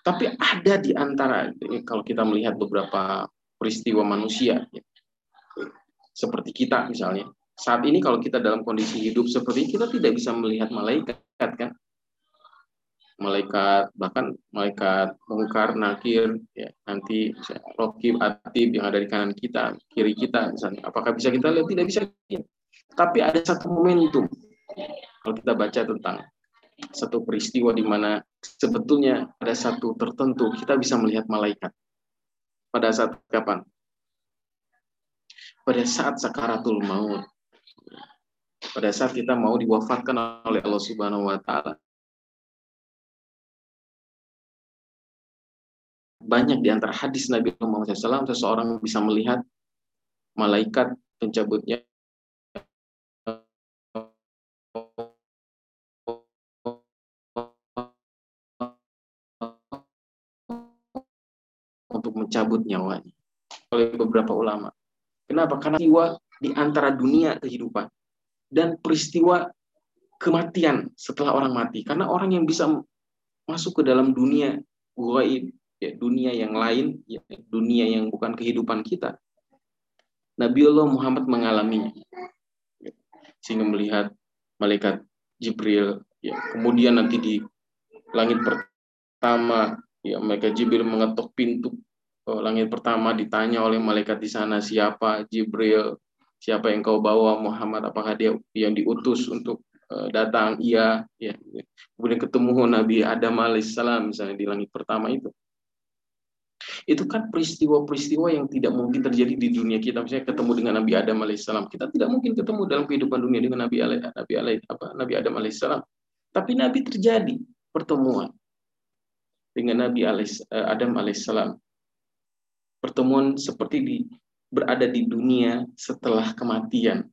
[0.00, 1.52] Tapi ada di antara,
[1.84, 3.28] kalau kita melihat beberapa
[3.60, 4.82] peristiwa manusia, ya,
[6.16, 10.32] seperti kita misalnya, saat ini kalau kita dalam kondisi hidup seperti ini, kita tidak bisa
[10.32, 11.76] melihat malaikat kan
[13.14, 17.30] malaikat bahkan malaikat mungkar nakir ya nanti
[17.78, 20.82] rokib atib yang ada di kanan kita kiri kita misalnya.
[20.86, 21.66] Apakah bisa kita lihat?
[21.70, 22.00] Tidak bisa.
[22.26, 22.42] Ya.
[22.94, 24.26] tapi ada satu momentum
[25.22, 26.16] kalau kita baca tentang
[26.90, 31.70] satu peristiwa di mana sebetulnya ada satu tertentu kita bisa melihat malaikat.
[32.74, 33.62] Pada saat kapan?
[35.62, 37.22] Pada saat sakaratul maut.
[38.74, 41.78] Pada saat kita mau diwafatkan oleh Allah Subhanahu wa taala.
[46.24, 49.44] Banyak di antara hadis Nabi Muhammad SAW seseorang bisa melihat
[50.34, 51.84] malaikat pencabutnya
[61.92, 63.12] untuk mencabut nyawanya
[63.76, 64.72] oleh beberapa ulama.
[65.28, 65.60] Kenapa?
[65.60, 67.84] Karena jiwa di antara dunia kehidupan
[68.48, 69.48] dan peristiwa
[70.18, 71.84] kematian setelah orang mati.
[71.84, 72.70] Karena orang yang bisa
[73.44, 74.56] masuk ke dalam dunia
[74.96, 75.52] gaib,
[75.84, 77.20] ya, dunia yang lain, ya,
[77.52, 79.20] dunia yang bukan kehidupan kita.
[80.40, 81.92] Nabiullah Muhammad mengalaminya.
[83.44, 84.06] Sehingga melihat
[84.56, 85.04] malaikat
[85.36, 87.34] Jibril, ya, kemudian nanti di
[88.16, 91.76] langit pertama, ya, malaikat Jibril mengetuk pintu
[92.28, 95.96] oh, langit pertama ditanya oleh malaikat di sana siapa Jibril
[96.40, 101.32] siapa yang kau bawa Muhammad apakah dia yang diutus untuk uh, datang iya ya
[101.96, 105.32] kemudian ketemu Nabi Adam alaihissalam misalnya di langit pertama itu
[106.84, 110.04] Itu kan peristiwa-peristiwa yang tidak mungkin terjadi di dunia kita.
[110.04, 113.76] Misalnya ketemu dengan Nabi Adam alaihissalam, kita tidak mungkin ketemu dalam kehidupan dunia dengan Nabi
[113.80, 115.80] alaih, Nabi alaih, apa Nabi Adam alaihissalam.
[116.34, 117.36] Tapi Nabi terjadi
[117.70, 118.28] pertemuan
[119.54, 121.56] dengan Nabi eh, Adam alaihissalam.
[122.82, 123.96] Pertemuan seperti di
[124.54, 127.08] berada di dunia setelah kematian.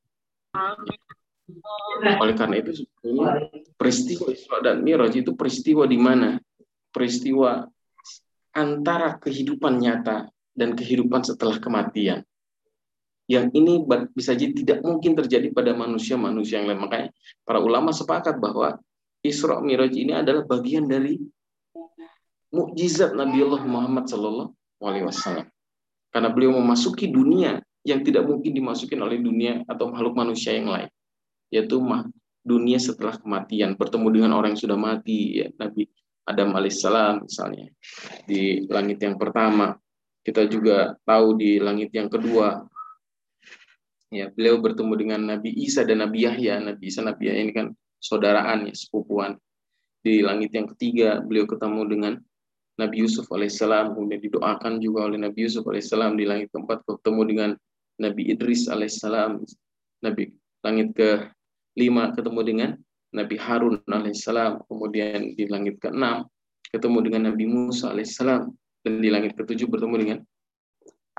[2.01, 6.37] Oleh karena itu sebetulnya peristiwa Isra dan Miraj itu peristiwa di mana
[6.91, 7.65] peristiwa
[8.51, 12.23] antara kehidupan nyata dan kehidupan setelah kematian.
[13.31, 13.79] Yang ini
[14.11, 16.81] bisa jadi tidak mungkin terjadi pada manusia-manusia yang lain.
[16.83, 17.09] Makanya
[17.47, 18.75] para ulama sepakat bahwa
[19.23, 21.15] Isra Miraj ini adalah bagian dari
[22.51, 24.51] mukjizat Nabi Allah Muhammad Sallallahu
[24.83, 25.47] Alaihi Wasallam.
[26.11, 30.91] Karena beliau memasuki dunia yang tidak mungkin dimasukin oleh dunia atau makhluk manusia yang lain,
[31.47, 31.79] yaitu
[32.43, 35.87] dunia setelah kematian, bertemu dengan orang yang sudah mati, ya, Nabi
[36.25, 37.67] Adam alaihissalam misalnya
[38.29, 39.77] di langit yang pertama.
[40.21, 42.61] Kita juga tahu di langit yang kedua.
[44.13, 46.61] Ya beliau bertemu dengan Nabi Isa dan Nabi Yahya.
[46.61, 47.67] Nabi Isa Nabi Yahya ini kan
[47.97, 49.33] saudaraan ya sepupuan.
[50.01, 52.13] Di langit yang ketiga beliau ketemu dengan
[52.77, 53.97] Nabi Yusuf alaihissalam.
[53.97, 56.13] Kemudian didoakan juga oleh Nabi Yusuf alaihissalam.
[56.13, 57.49] Di langit keempat ketemu dengan
[57.97, 59.41] Nabi Idris alaihissalam.
[60.05, 60.23] Nabi
[60.61, 61.33] langit ke
[61.73, 62.69] lima ketemu dengan
[63.11, 66.25] Nabi Harun alaihissalam, kemudian di langit ke-6
[66.71, 68.47] ketemu dengan Nabi Musa alaihissalam,
[68.81, 70.19] dan di langit ke-7 bertemu dengan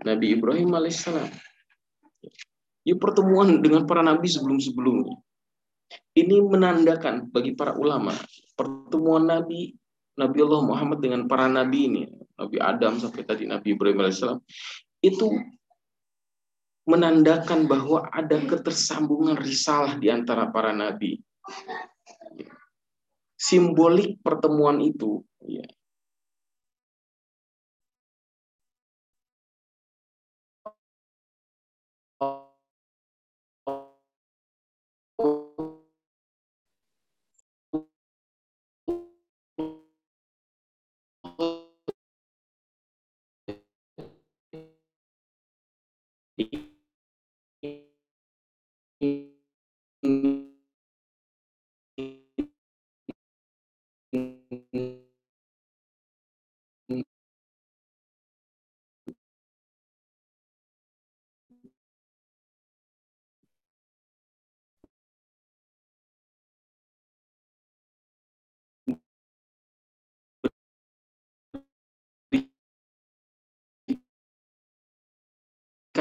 [0.03, 1.29] Nabi Ibrahim alaihissalam.
[2.83, 5.15] Ini pertemuan dengan para nabi sebelum-sebelumnya.
[6.19, 8.11] Ini menandakan bagi para ulama
[8.59, 9.77] pertemuan Nabi
[10.19, 12.03] Nabi Allah Muhammad dengan para nabi ini,
[12.37, 14.41] Nabi Adam sampai tadi Nabi Ibrahim alaihissalam,
[15.05, 15.31] itu
[16.89, 21.23] menandakan bahwa ada ketersambungan risalah di antara para nabi
[23.37, 25.67] simbolik pertemuan itu ya,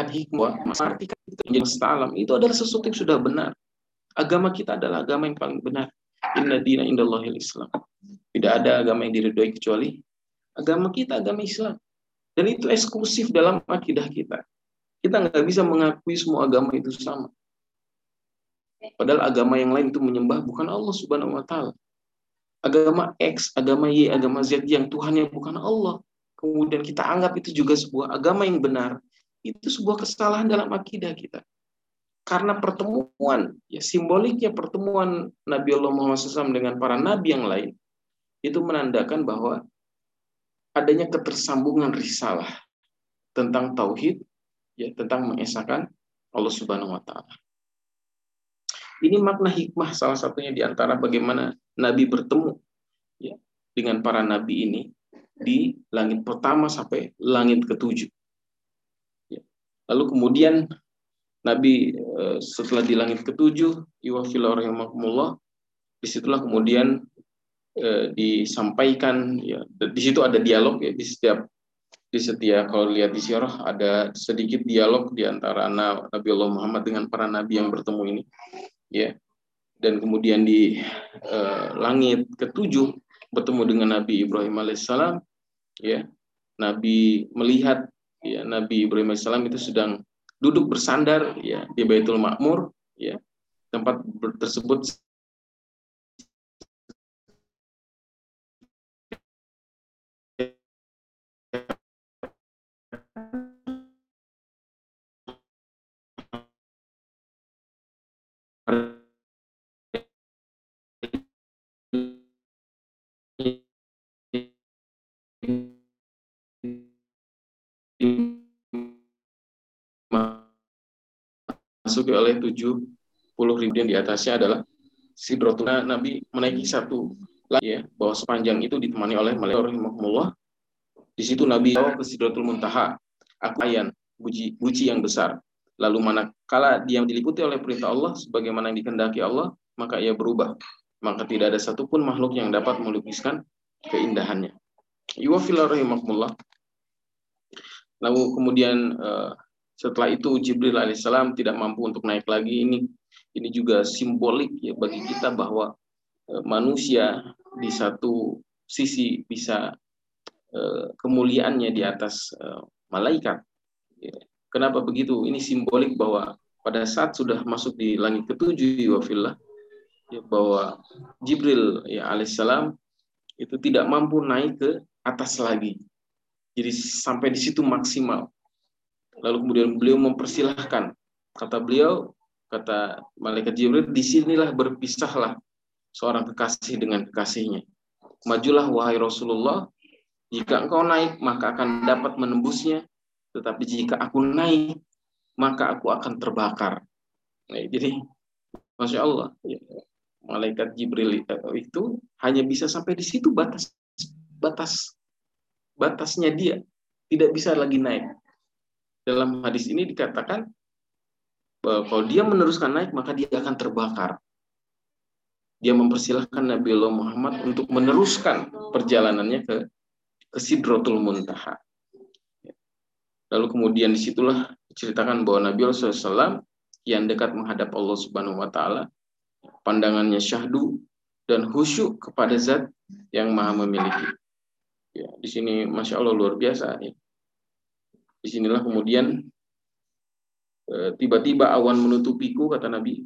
[0.01, 3.51] kan hikmah, artikan itu menjadi salam itu adalah sesuatu yang sudah benar.
[4.17, 5.87] Agama kita adalah agama yang paling benar.
[6.35, 7.69] Inna dina indallahil Islam.
[8.33, 10.01] Tidak ada agama yang diridhoi kecuali
[10.57, 11.77] agama kita, agama Islam.
[12.33, 14.41] Dan itu eksklusif dalam akidah kita.
[15.05, 17.29] Kita nggak bisa mengakui semua agama itu sama.
[18.97, 21.73] Padahal agama yang lain itu menyembah bukan Allah Subhanahu wa taala.
[22.65, 26.01] Agama X, agama Y, agama Z yang Tuhannya bukan Allah.
[26.37, 28.97] Kemudian kita anggap itu juga sebuah agama yang benar
[29.41, 31.41] itu sebuah kesalahan dalam akidah kita.
[32.21, 37.73] Karena pertemuan, ya simboliknya pertemuan Nabi Allah Muhammad SAW dengan para nabi yang lain,
[38.45, 39.65] itu menandakan bahwa
[40.77, 42.47] adanya ketersambungan risalah
[43.33, 44.21] tentang tauhid,
[44.77, 45.89] ya tentang mengesahkan
[46.31, 47.33] Allah Subhanahu wa taala.
[49.01, 52.53] Ini makna hikmah salah satunya di antara bagaimana Nabi bertemu
[53.17, 53.33] ya,
[53.73, 54.81] dengan para nabi ini
[55.33, 58.07] di langit pertama sampai langit ketujuh.
[59.91, 60.55] Lalu kemudian
[61.43, 65.35] Nabi eh, setelah di langit ketujuh, iwafil rahimahumullah,
[65.99, 67.03] di situlah kemudian
[67.75, 71.45] eh, disampaikan ya di situ ada dialog ya di setiap
[72.11, 77.07] di setiap kalau lihat di sirah ada sedikit dialog di antara Nabi Allah Muhammad dengan
[77.07, 78.23] para nabi yang bertemu ini
[78.91, 79.15] ya.
[79.81, 80.77] Dan kemudian di
[81.23, 82.93] eh, langit ketujuh
[83.33, 85.17] bertemu dengan Nabi Ibrahim alaihissalam
[85.81, 86.05] ya.
[86.61, 87.89] Nabi melihat
[88.21, 90.01] ya Nabi Ibrahim alaihissalam itu sedang
[90.41, 93.17] duduk bersandar ya di Baitul Makmur ya
[93.69, 94.01] tempat
[94.41, 94.89] tersebut
[122.01, 124.59] dimasuki oleh 70 ribu yang di atasnya adalah
[125.13, 127.13] Sidrotuna Nabi menaiki satu
[127.51, 130.33] lagi ya bahwa sepanjang itu ditemani oleh malaikat rahimahullah
[131.11, 132.95] Di situ Nabi bawa ke Sidratul Muntaha,
[133.37, 135.37] aku ayan, buji, buci yang besar.
[135.75, 140.55] Lalu manakala dia diliputi oleh perintah Allah, sebagaimana yang dikehendaki Allah, maka ia berubah.
[141.03, 143.43] Maka tidak ada satupun makhluk yang dapat melukiskan
[143.91, 144.55] keindahannya.
[145.19, 145.69] Iwafillah.
[148.01, 149.31] Lalu kemudian eh,
[149.81, 152.61] setelah itu Jibril alaihissalam tidak mampu untuk naik lagi.
[152.69, 152.85] Ini
[153.33, 155.73] ini juga simbolik ya bagi kita bahwa
[156.29, 157.25] eh, manusia
[157.57, 158.37] di satu
[158.69, 159.73] sisi bisa
[160.53, 162.29] eh, kemuliaannya di atas
[162.93, 163.41] malaikat.
[163.97, 164.13] Ya.
[164.53, 165.25] Kenapa begitu?
[165.25, 169.33] Ini simbolik bahwa pada saat sudah masuk di langit ketujuh wafillah
[170.13, 170.77] ya, bahwa
[171.25, 172.75] Jibril ya alaihissalam
[173.41, 174.71] itu tidak mampu naik ke
[175.01, 175.81] atas lagi.
[176.53, 178.29] Jadi sampai di situ maksimal.
[179.21, 180.93] Lalu kemudian beliau mempersilahkan.
[181.31, 182.11] Kata beliau,
[182.51, 185.37] kata malaikat Jibril, di sinilah berpisahlah
[185.95, 187.63] seorang kekasih dengan kekasihnya.
[188.27, 189.69] Majulah wahai Rasulullah,
[190.31, 192.85] jika engkau naik maka akan dapat menembusnya,
[193.33, 194.79] tetapi jika aku naik
[195.39, 196.83] maka aku akan terbakar.
[197.49, 197.97] Nah, jadi
[198.77, 199.57] masya Allah, ya,
[200.25, 201.23] malaikat Jibril
[201.57, 203.73] itu hanya bisa sampai di situ batas
[204.41, 204.97] batas
[205.77, 206.55] batasnya dia
[207.11, 208.20] tidak bisa lagi naik.
[209.01, 210.45] Dalam hadis ini dikatakan
[211.61, 214.21] bahwa kalau dia meneruskan naik maka dia akan terbakar.
[215.61, 219.55] Dia mempersilahkan Nabi Allah Muhammad untuk meneruskan perjalanannya ke
[220.31, 221.59] ke Sidratul Muntaha.
[223.31, 226.39] Lalu kemudian di situlah diceritakan bahwa Nabi Allah SAW
[226.87, 228.83] yang dekat menghadap Allah Subhanahu Wa Taala
[229.61, 230.81] pandangannya syahdu
[231.29, 232.67] dan khusyuk kepada zat
[233.13, 234.07] yang maha memiliki.
[234.91, 236.79] Ya, di sini masya Allah luar biasa.
[236.83, 236.91] Ya.
[238.21, 239.17] Di sinilah kemudian
[240.69, 243.01] eh, tiba-tiba awan menutupiku kata Nabi.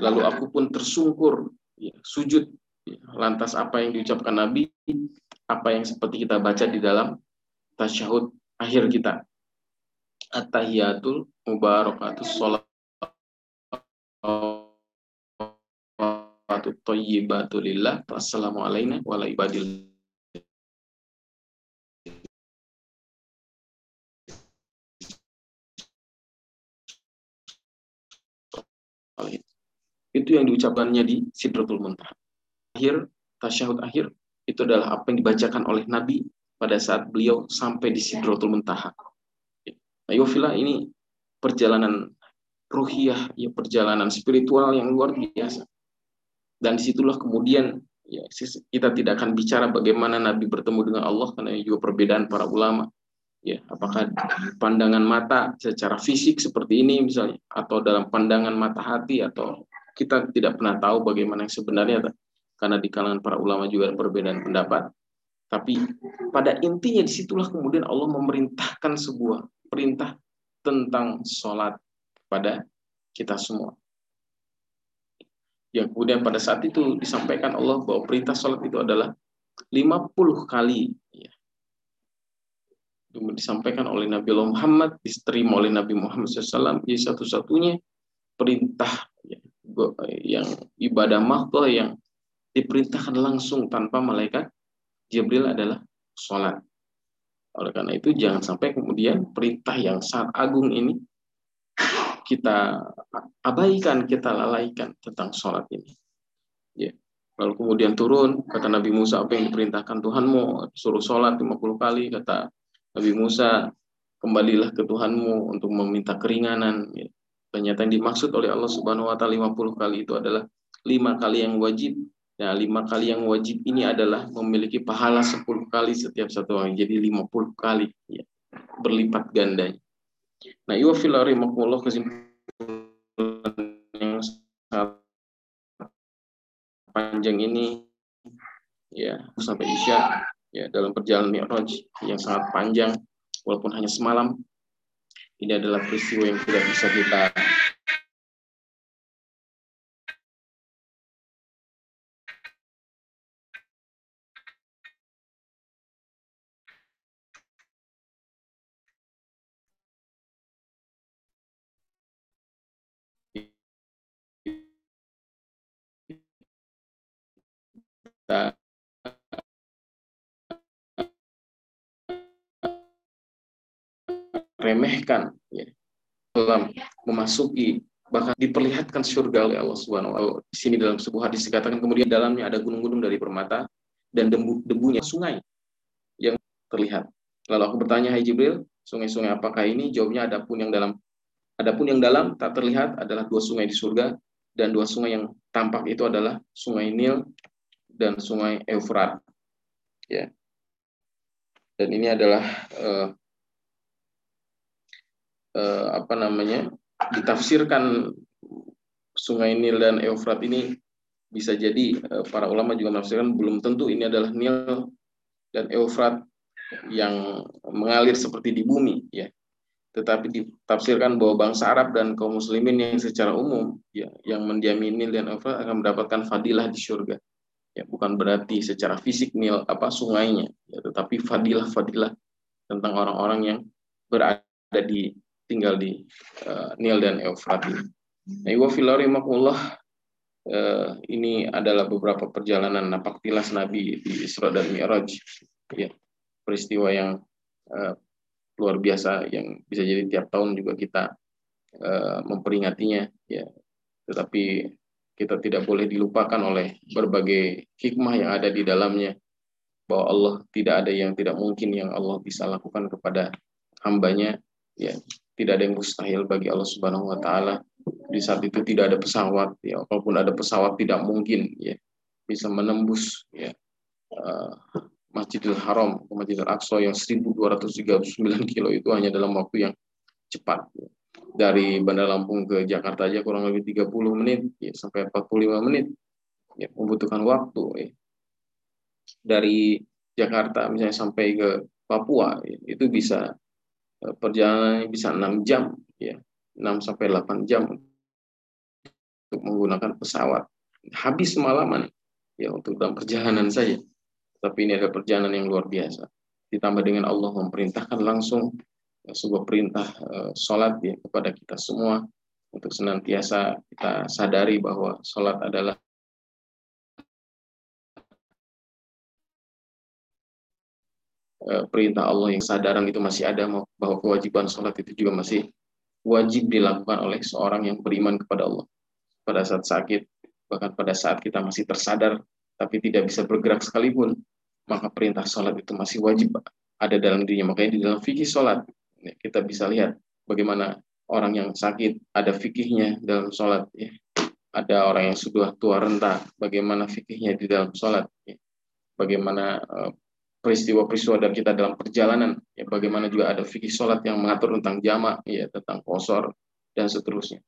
[0.00, 2.48] Lalu aku pun tersungkur, ya, sujud.
[2.88, 3.00] Ya.
[3.16, 4.68] Lantas apa yang diucapkan Nabi,
[5.48, 7.16] apa yang seperti kita baca di dalam
[7.76, 9.24] tasyahud akhir kita.
[10.32, 12.64] At-tahiyatul mubarakatus sholat
[16.86, 18.06] thayyibatu lillah.
[18.06, 19.02] Wassalamualaikum
[30.16, 32.12] Itu yang diucapkannya di Sidratul Muntaha.
[32.76, 33.08] Akhir,
[33.40, 34.12] tasyahud akhir,
[34.48, 36.24] itu adalah apa yang dibacakan oleh Nabi
[36.56, 38.92] pada saat beliau sampai di Sidratul Muntaha.
[40.06, 40.14] Nah,
[40.54, 40.86] ini
[41.42, 42.08] perjalanan
[42.72, 45.66] ruhiyah, ya perjalanan spiritual yang luar biasa.
[46.56, 47.76] Dan di situlah kemudian
[48.08, 48.24] ya,
[48.72, 52.88] kita tidak akan bicara bagaimana Nabi bertemu dengan Allah karena juga perbedaan para ulama.
[53.46, 54.10] Ya, apakah
[54.58, 59.62] pandangan mata secara fisik seperti ini misalnya atau dalam pandangan mata hati atau
[59.94, 62.10] kita tidak pernah tahu bagaimana yang sebenarnya
[62.58, 64.90] karena di kalangan para ulama juga ada perbedaan pendapat.
[65.46, 65.78] Tapi
[66.34, 70.18] pada intinya di situlah kemudian Allah memerintahkan sebuah perintah
[70.66, 71.78] tentang sholat
[72.26, 72.66] pada
[73.14, 73.78] kita semua
[75.76, 79.12] yang kemudian pada saat itu disampaikan Allah bahwa perintah sholat itu adalah
[79.68, 80.96] 50 kali.
[83.34, 87.80] Disampaikan oleh Nabi Muhammad diterima oleh Nabi Muhammad SAW jadi satu-satunya
[88.36, 89.38] perintah ya,
[90.22, 91.96] yang ibadah mahdoh yang
[92.52, 94.48] diperintahkan langsung tanpa malaikat
[95.08, 95.80] Jibril adalah
[96.16, 96.60] sholat
[97.56, 101.00] oleh karena itu jangan sampai kemudian perintah yang sangat agung ini
[102.28, 102.84] kita
[103.40, 105.92] abaikan, kita lalaikan tentang sholat ini.
[106.76, 106.92] Ya.
[107.36, 112.48] Lalu kemudian turun, kata Nabi Musa, apa yang diperintahkan Tuhanmu, suruh sholat 50 kali, kata
[112.96, 113.68] Nabi Musa,
[114.16, 116.88] kembalilah ke Tuhanmu untuk meminta keringanan.
[116.96, 117.12] Ya.
[117.52, 120.48] Ternyata yang dimaksud oleh Allah Subhanahu wa taala 50 kali itu adalah
[120.88, 121.92] lima kali yang wajib.
[122.36, 126.76] Ya, lima kali yang wajib ini adalah memiliki pahala 10 kali setiap satu orang.
[126.76, 128.24] Jadi 50 kali ya,
[128.80, 129.80] berlipat gandanya.
[130.68, 131.16] Nah, iwa fil
[131.80, 133.56] kesimpulan
[133.96, 134.20] yang
[136.92, 137.84] panjang ini
[138.92, 140.24] ya sampai Isya
[140.56, 141.68] ya dalam perjalanan Mi'raj
[142.08, 142.96] yang sangat panjang
[143.44, 144.40] walaupun hanya semalam
[145.36, 147.22] ini adalah peristiwa yang tidak bisa kita
[168.24, 168.65] kita
[174.66, 175.66] remehkan ya,
[176.34, 176.74] dalam
[177.06, 180.42] memasuki bahkan diperlihatkan surga oleh Allah Subhanahu wa taala.
[180.50, 183.66] Di sini dalam sebuah hadis dikatakan kemudian dalamnya ada gunung-gunung dari permata
[184.14, 185.42] dan debu debunya sungai
[186.18, 186.38] yang
[186.70, 187.10] terlihat.
[187.50, 189.90] Lalu aku bertanya, Hai Jibril, sungai-sungai apakah ini?
[189.90, 190.98] Jawabnya adapun yang dalam
[191.58, 194.14] adapun yang dalam tak terlihat adalah dua sungai di surga
[194.54, 197.26] dan dua sungai yang tampak itu adalah sungai Nil
[197.90, 199.18] dan sungai Eufrat.
[200.06, 200.30] Ya.
[201.76, 202.44] Dan ini adalah
[202.80, 203.12] uh,
[205.56, 206.68] uh, apa namanya?
[207.12, 208.12] ditafsirkan
[209.12, 210.76] sungai Nil dan Eufrat ini
[211.32, 214.92] bisa jadi uh, para ulama juga menafsirkan belum tentu ini adalah Nil
[215.52, 216.20] dan Eufrat
[216.92, 219.28] yang mengalir seperti di bumi ya
[219.96, 225.12] tetapi ditafsirkan bahwa bangsa Arab dan kaum muslimin yang secara umum ya yang mendiami Nil
[225.12, 227.16] dan Eufrat akan mendapatkan fadilah di surga
[227.76, 232.12] ya bukan berarti secara fisik Nil apa sungainya ya tetapi fadilah-fadilah
[232.72, 233.58] tentang orang-orang yang
[234.08, 235.12] berada di
[235.46, 236.02] tinggal di
[236.46, 237.66] uh, Nil dan Eufrat.
[237.66, 238.50] Nah,
[240.46, 245.10] uh, ini adalah beberapa perjalanan napak tilas Nabi di Isra dan Mi'raj.
[245.74, 245.90] Ya
[246.46, 247.18] peristiwa yang
[247.74, 247.94] uh,
[248.56, 251.02] luar biasa yang bisa jadi tiap tahun juga kita
[251.82, 253.10] uh, memperingatinya.
[253.26, 253.50] Ya
[254.06, 254.70] tetapi
[255.18, 259.18] kita tidak boleh dilupakan oleh berbagai hikmah yang ada di dalamnya
[259.90, 263.34] bahwa Allah tidak ada yang tidak mungkin yang Allah bisa lakukan kepada
[263.82, 264.38] hambanya.
[264.78, 264.94] Ya
[265.36, 267.60] tidak ada yang mustahil bagi Allah Subhanahu wa taala
[268.10, 271.78] di saat itu tidak ada pesawat ya walaupun ada pesawat tidak mungkin ya
[272.26, 273.54] bisa menembus ya
[274.16, 274.52] uh,
[275.16, 279.72] Masjidil Haram Masjidil Aqsa yang 1239 kilo itu hanya dalam waktu yang
[280.28, 280.68] cepat.
[281.36, 283.88] Dari Bandar Lampung ke Jakarta aja kurang lebih 30
[284.20, 285.88] menit ya, sampai 45 menit.
[286.56, 287.64] Ya, membutuhkan waktu.
[287.76, 287.88] Ya.
[289.20, 289.80] Dari
[290.16, 291.48] Jakarta misalnya sampai ke
[291.84, 293.36] Papua ya, itu bisa
[294.00, 296.16] perjalanan bisa 6 jam ya.
[296.56, 297.68] 6 sampai 8 jam
[299.26, 300.48] untuk menggunakan pesawat.
[300.94, 301.90] Habis semalaman
[302.40, 303.76] ya untuk dalam perjalanan saja.
[304.40, 306.06] Tapi ini adalah perjalanan yang luar biasa.
[306.52, 308.54] Ditambah dengan Allah memerintahkan langsung
[309.02, 312.04] ya, sebuah perintah uh, sholat ya, kepada kita semua
[312.54, 315.74] untuk senantiasa kita sadari bahwa sholat adalah
[321.70, 323.46] perintah Allah yang sadaran itu masih ada
[323.78, 325.46] bahwa kewajiban sholat itu juga masih
[326.02, 328.66] wajib dilakukan oleh seorang yang beriman kepada Allah
[329.22, 330.06] pada saat sakit
[330.46, 332.22] bahkan pada saat kita masih tersadar
[332.56, 334.16] tapi tidak bisa bergerak sekalipun,
[334.66, 336.40] maka perintah sholat itu masih wajib
[336.80, 337.52] ada dalam dirinya.
[337.52, 338.64] Makanya di dalam fikih sholat,
[339.00, 340.80] ya, kita bisa lihat bagaimana
[341.12, 343.68] orang yang sakit, ada fikihnya dalam sholat.
[343.76, 343.92] Ya.
[344.56, 348.08] Ada orang yang sudah tua renta, bagaimana fikihnya di dalam sholat.
[348.24, 348.40] Ya.
[348.96, 349.92] Bagaimana uh,
[350.46, 355.26] peristiwa-peristiwa dan kita dalam perjalanan, ya, bagaimana juga ada fikih sholat yang mengatur tentang jamak,
[355.26, 356.30] ya, tentang kosor,
[356.70, 357.42] dan seterusnya.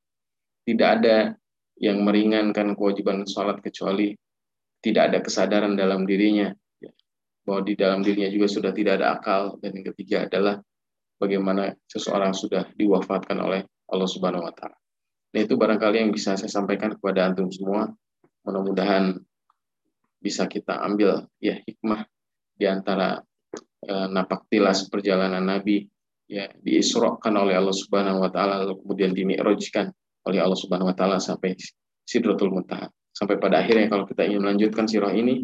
[0.66, 1.38] Tidak ada
[1.78, 4.18] yang meringankan kewajiban sholat kecuali
[4.82, 6.50] tidak ada kesadaran dalam dirinya
[6.82, 6.90] ya,
[7.46, 10.58] bahwa di dalam dirinya juga sudah tidak ada akal dan yang ketiga adalah
[11.22, 13.62] bagaimana seseorang sudah diwafatkan oleh
[13.94, 14.74] Allah Subhanahu wa taala.
[15.34, 17.90] Nah, itu barangkali yang bisa saya sampaikan kepada antum semua.
[18.42, 19.18] Mudah-mudahan
[20.18, 22.06] bisa kita ambil ya hikmah
[22.58, 23.14] di antara
[23.86, 25.86] eh, napak tilas perjalanan Nabi
[26.28, 29.88] ya diisrokan oleh Allah Subhanahu wa taala lalu kemudian dimi'rajkan
[30.28, 31.56] oleh Allah Subhanahu wa taala sampai
[32.04, 32.90] Sidratul Muntaha.
[33.14, 35.42] Sampai pada akhirnya kalau kita ingin melanjutkan sirah ini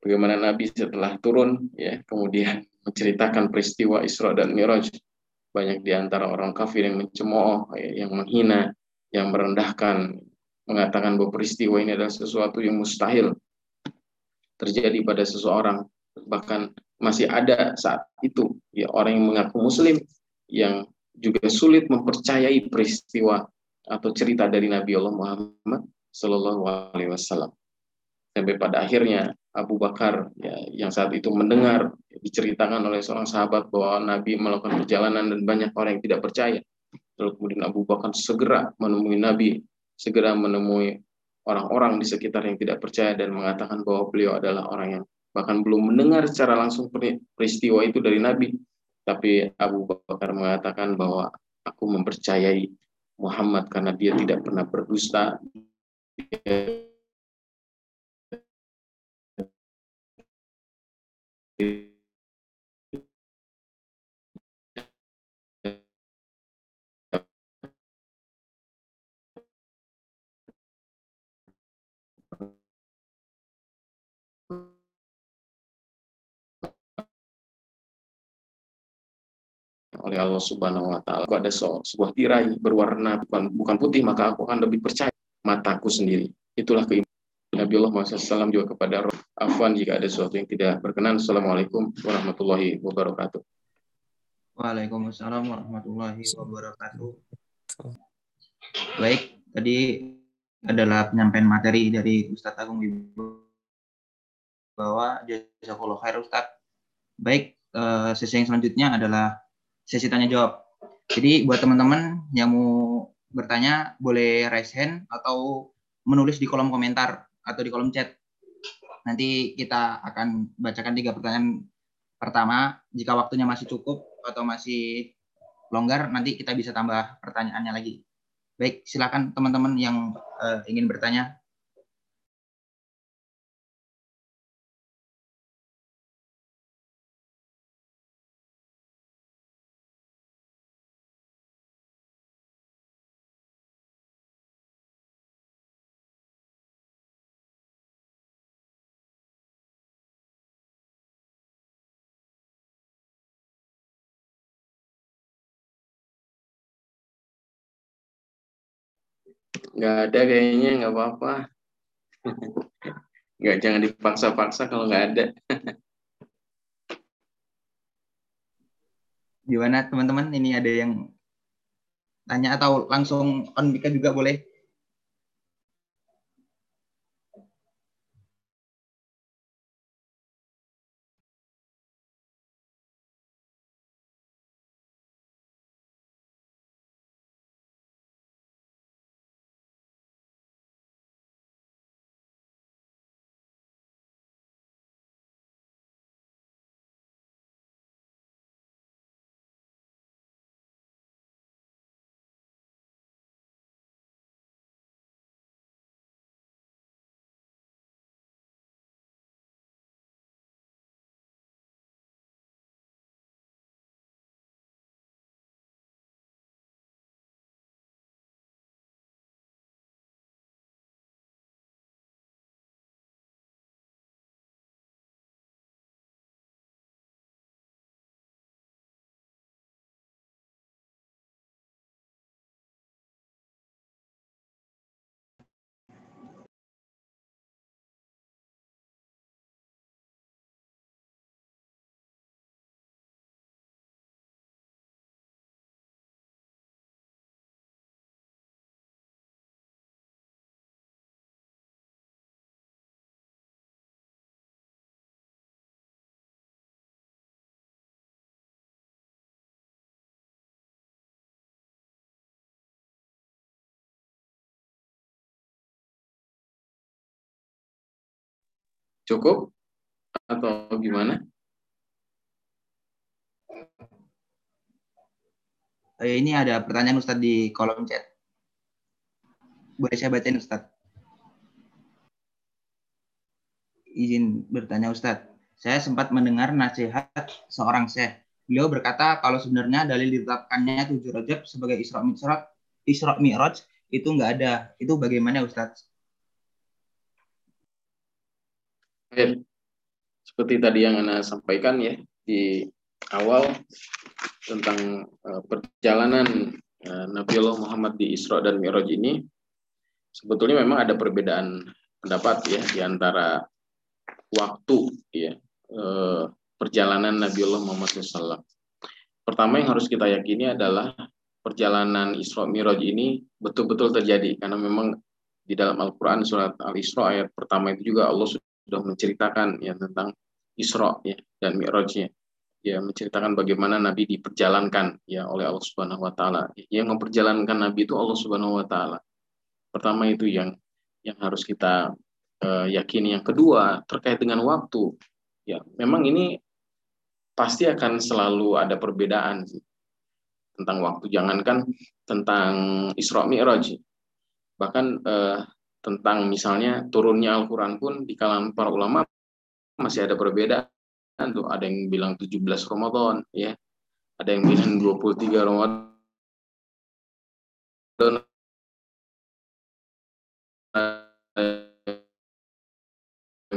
[0.00, 4.90] bagaimana Nabi setelah turun ya kemudian menceritakan peristiwa Isra dan Miraj
[5.52, 8.72] banyak di antara orang kafir yang mencemooh ya, yang menghina
[9.12, 10.16] yang merendahkan
[10.68, 13.32] mengatakan bahwa peristiwa ini adalah sesuatu yang mustahil
[14.60, 15.86] terjadi pada seseorang
[16.26, 19.96] bahkan masih ada saat itu ya orang yang mengaku muslim
[20.50, 23.46] yang juga sulit mempercayai peristiwa
[23.88, 25.82] atau cerita dari Nabi Allah Muhammad
[26.14, 26.62] Shallallahu
[26.94, 27.50] Alaihi Wasallam.
[28.34, 31.90] Sampai pada akhirnya Abu Bakar ya, yang saat itu mendengar
[32.22, 36.60] diceritakan oleh seorang sahabat bahwa Nabi melakukan perjalanan dan banyak orang yang tidak percaya.
[37.18, 39.58] Lalu kemudian Abu Bakar segera menemui Nabi,
[39.98, 41.02] segera menemui
[41.48, 45.92] orang-orang di sekitar yang tidak percaya dan mengatakan bahwa beliau adalah orang yang bahkan belum
[45.92, 46.88] mendengar secara langsung
[47.36, 48.54] peristiwa itu dari Nabi.
[49.04, 51.32] Tapi Abu Bakar mengatakan bahwa
[51.64, 52.68] aku mempercayai
[53.18, 55.40] Muhammad karena dia tidak pernah berdusta,
[80.04, 81.26] oleh Allah Subhanahu wa taala.
[81.26, 81.50] Ada
[81.82, 85.10] sebuah tirai berwarna bukan bukan putih, maka aku akan lebih percaya
[85.42, 86.30] mataku sendiri.
[86.58, 87.08] Itulah keimanan
[87.48, 91.16] Nabiullah Muhammad SAW juga kepada Roh Afwan jika ada sesuatu yang tidak berkenan.
[91.16, 93.40] Assalamualaikum warahmatullahi wabarakatuh.
[94.58, 97.10] Waalaikumsalam warahmatullahi wabarakatuh.
[99.00, 99.78] Baik, tadi
[100.60, 102.84] adalah penyampaian materi dari Ustadz Agung
[104.76, 105.24] Wibawa.
[105.24, 106.52] Jazakallah khair Ustadz.
[107.16, 109.40] Baik, eh, sesi yang selanjutnya adalah
[109.88, 110.60] sesi tanya jawab.
[111.08, 115.72] Jadi buat teman-teman yang mau bertanya boleh raise hand atau
[116.04, 118.12] menulis di kolom komentar atau di kolom chat.
[119.08, 121.64] Nanti kita akan bacakan tiga pertanyaan
[122.20, 122.84] pertama.
[122.92, 125.16] Jika waktunya masih cukup atau masih
[125.72, 128.04] longgar, nanti kita bisa tambah pertanyaannya lagi.
[128.60, 131.37] Baik, silakan teman-teman yang uh, ingin bertanya.
[159.78, 161.32] Nggak ada kayaknya, nggak apa-apa.
[163.38, 165.24] Nggak, jangan dipaksa-paksa kalau nggak ada.
[169.46, 170.34] Gimana teman-teman?
[170.34, 171.14] Ini ada yang
[172.26, 174.42] tanya atau langsung on mic juga boleh?
[269.08, 269.56] Cukup?
[270.28, 271.24] Atau gimana?
[275.98, 278.04] Eh, ini ada pertanyaan Ustadz di kolom chat.
[279.80, 280.68] Boleh saya bacain Ustadz?
[283.88, 285.24] Izin bertanya Ustadz.
[285.56, 287.08] Saya sempat mendengar nasihat
[287.48, 288.12] seorang syekh.
[288.44, 292.44] Beliau berkata kalau sebenarnya dalil ditetapkannya tujuh rajab sebagai Isra Mi'raj,
[292.84, 294.52] Isra Mi'raj itu nggak ada.
[294.78, 295.87] Itu bagaimana Ustadz?
[299.08, 299.40] Baik.
[300.20, 301.96] Seperti tadi yang Anda sampaikan ya
[302.28, 302.68] di
[303.16, 303.48] awal
[304.44, 306.52] tentang uh, perjalanan
[306.84, 309.24] uh, Nabiullah Muhammad di Isra dan Mi'raj ini
[310.12, 311.64] sebetulnya memang ada perbedaan
[312.04, 313.40] pendapat ya di antara
[314.36, 314.78] waktu
[315.16, 315.32] ya
[315.72, 316.28] uh,
[316.60, 318.44] perjalanan Nabiullah Muhammad SAW.
[319.24, 320.92] Pertama yang harus kita yakini adalah
[321.40, 325.00] perjalanan Isra Mi'raj ini betul-betul terjadi karena memang
[325.48, 328.28] di dalam Al-Qur'an surat Al-Isra ayat pertama itu juga Allah
[328.68, 330.12] sudah menceritakan ya tentang
[330.60, 332.12] Isra ya dan Mi'rajnya.
[332.60, 336.52] Ya menceritakan bagaimana Nabi diperjalankan ya oleh Allah Subhanahu wa taala.
[336.68, 339.00] Yang memperjalankan Nabi itu Allah Subhanahu wa taala.
[339.72, 340.52] Pertama itu yang
[341.00, 341.96] yang harus kita
[342.44, 343.16] uh, yakini.
[343.16, 344.92] Yang kedua terkait dengan waktu.
[345.48, 346.36] Ya, memang ini
[347.32, 349.62] pasti akan selalu ada perbedaan sih
[350.58, 351.08] tentang waktu.
[351.08, 351.64] Jangankan
[352.04, 352.52] tentang
[352.98, 353.78] Isra Mi'raj.
[354.58, 355.38] Bahkan uh,
[355.78, 359.06] tentang misalnya turunnya Al-Quran pun di kalangan para ulama
[359.78, 361.46] masih ada perbedaan tuh.
[361.46, 363.54] Ada yang bilang 17 Ramadan ya.
[364.18, 365.86] Ada yang bilang 23 Ramadan.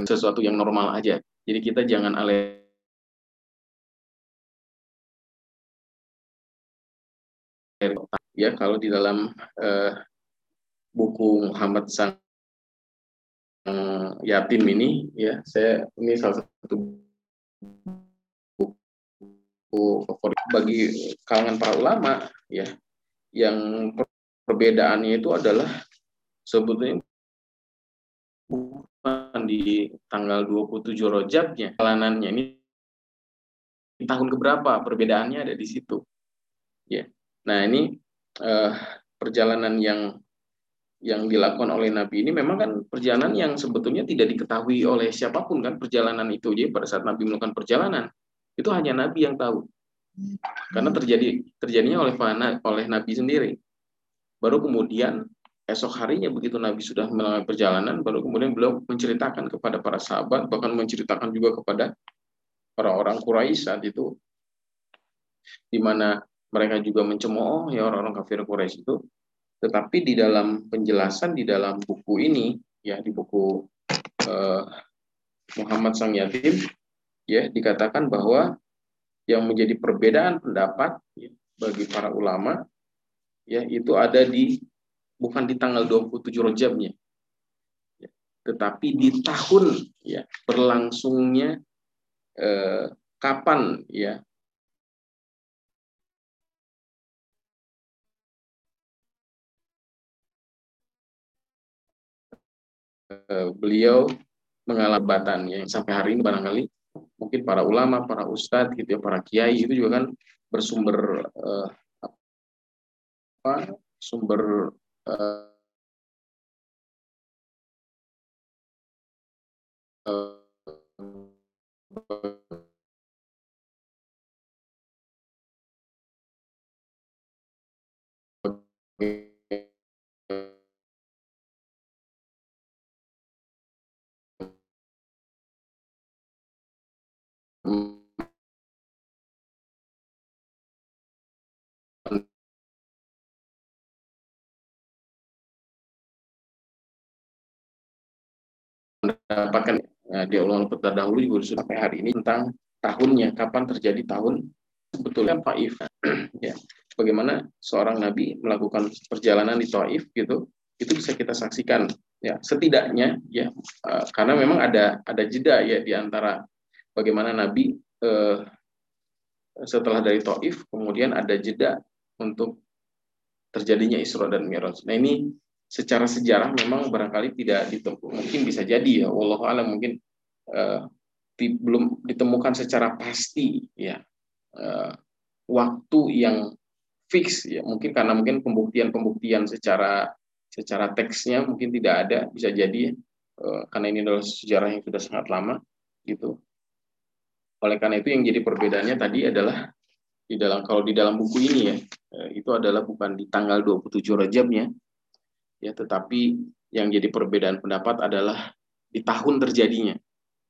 [0.01, 1.21] Sesuatu yang normal aja.
[1.45, 2.61] Jadi kita jangan ale
[8.37, 9.91] ya kalau di dalam uh,
[10.91, 12.19] buku Muhammad Sang
[14.21, 16.75] yatim ini ya saya ini salah satu
[18.57, 20.79] buku favorit bagi
[21.25, 22.13] kalangan para ulama
[22.51, 22.65] ya.
[23.31, 23.57] Yang
[24.43, 25.71] perbedaannya itu adalah
[26.43, 26.99] sebetulnya
[28.51, 32.43] bukan di tanggal 27 Rojabnya jalanannya ini
[34.03, 36.03] tahun keberapa perbedaannya ada di situ
[36.91, 37.07] ya.
[37.47, 37.95] Nah ini
[38.43, 38.71] eh,
[39.15, 40.20] perjalanan yang
[41.01, 45.65] yang dilakukan oleh Nabi ini memang kan perjalanan yang sebetulnya tidak diketahui oleh siapa pun
[45.65, 46.53] kan perjalanan itu.
[46.53, 48.05] Jadi pada saat Nabi melakukan perjalanan
[48.53, 49.65] itu hanya Nabi yang tahu.
[50.69, 52.13] Karena terjadi terjadinya oleh
[52.61, 53.51] oleh Nabi sendiri.
[54.37, 55.25] Baru kemudian
[55.65, 60.75] esok harinya begitu Nabi sudah melakukan perjalanan baru kemudian beliau menceritakan kepada para sahabat bahkan
[60.75, 61.95] menceritakan juga kepada
[62.75, 64.17] para orang Quraisy saat itu
[65.71, 66.19] di mana
[66.51, 68.99] mereka juga mencemooh ya orang-orang kafir Quraisy itu
[69.61, 73.61] tetapi di dalam penjelasan di dalam buku ini, ya di buku
[74.25, 74.65] uh,
[75.61, 76.65] Muhammad Sang Yatim,
[77.29, 78.57] ya dikatakan bahwa
[79.29, 81.29] yang menjadi perbedaan pendapat ya,
[81.61, 82.65] bagi para ulama,
[83.45, 84.57] ya itu ada di
[85.21, 86.97] bukan di tanggal 27 Rojabnya,
[88.01, 88.09] ya,
[88.49, 91.61] tetapi di tahun ya berlangsungnya
[92.41, 92.85] eh,
[93.21, 94.25] kapan ya
[103.57, 104.07] beliau
[104.65, 106.63] mengalami batan yang sampai hari ini barangkali
[107.17, 110.05] mungkin para ulama, para ustadz gitu ya, para kiai itu juga kan
[110.51, 111.67] bersumber uh,
[113.41, 114.69] apa sumber
[115.07, 115.51] uh,
[149.01, 153.33] mendapatkan nah, di Allah terdahulu juga sampai hari ini tentang tahunnya.
[153.37, 154.45] Kapan terjadi tahun?
[154.91, 155.79] Sebetulnya Taif
[156.45, 156.51] ya
[156.99, 161.87] bagaimana seorang nabi melakukan perjalanan di Taif gitu itu bisa kita saksikan
[162.19, 163.47] ya setidaknya ya
[163.87, 166.43] uh, karena memang ada ada jeda ya di antara
[166.95, 168.43] bagaimana nabi uh,
[169.67, 171.77] setelah dari Taif kemudian ada jeda
[172.21, 172.63] untuk
[173.51, 174.87] terjadinya Isra dan Mi'raj.
[174.87, 175.27] Nah ini
[175.67, 179.99] secara sejarah memang barangkali tidak ditemukan mungkin bisa jadi ya Allah alam mungkin
[180.51, 180.87] uh,
[181.35, 183.99] di, belum ditemukan secara pasti ya
[184.55, 184.91] uh,
[185.51, 186.55] waktu yang
[187.11, 187.59] fix ya.
[187.63, 190.07] Mungkin karena mungkin pembuktian-pembuktian secara
[190.51, 192.91] secara teksnya mungkin tidak ada bisa jadi
[193.39, 195.59] uh, karena ini adalah sejarah yang sudah sangat lama
[196.03, 196.39] gitu
[197.61, 199.69] oleh karena itu yang jadi perbedaannya tadi adalah
[200.25, 201.75] di dalam kalau di dalam buku ini ya
[202.31, 204.67] itu adalah bukan di tanggal 27 Rajabnya
[205.61, 206.21] ya tetapi
[206.71, 208.49] yang jadi perbedaan pendapat adalah
[208.91, 209.95] di tahun terjadinya.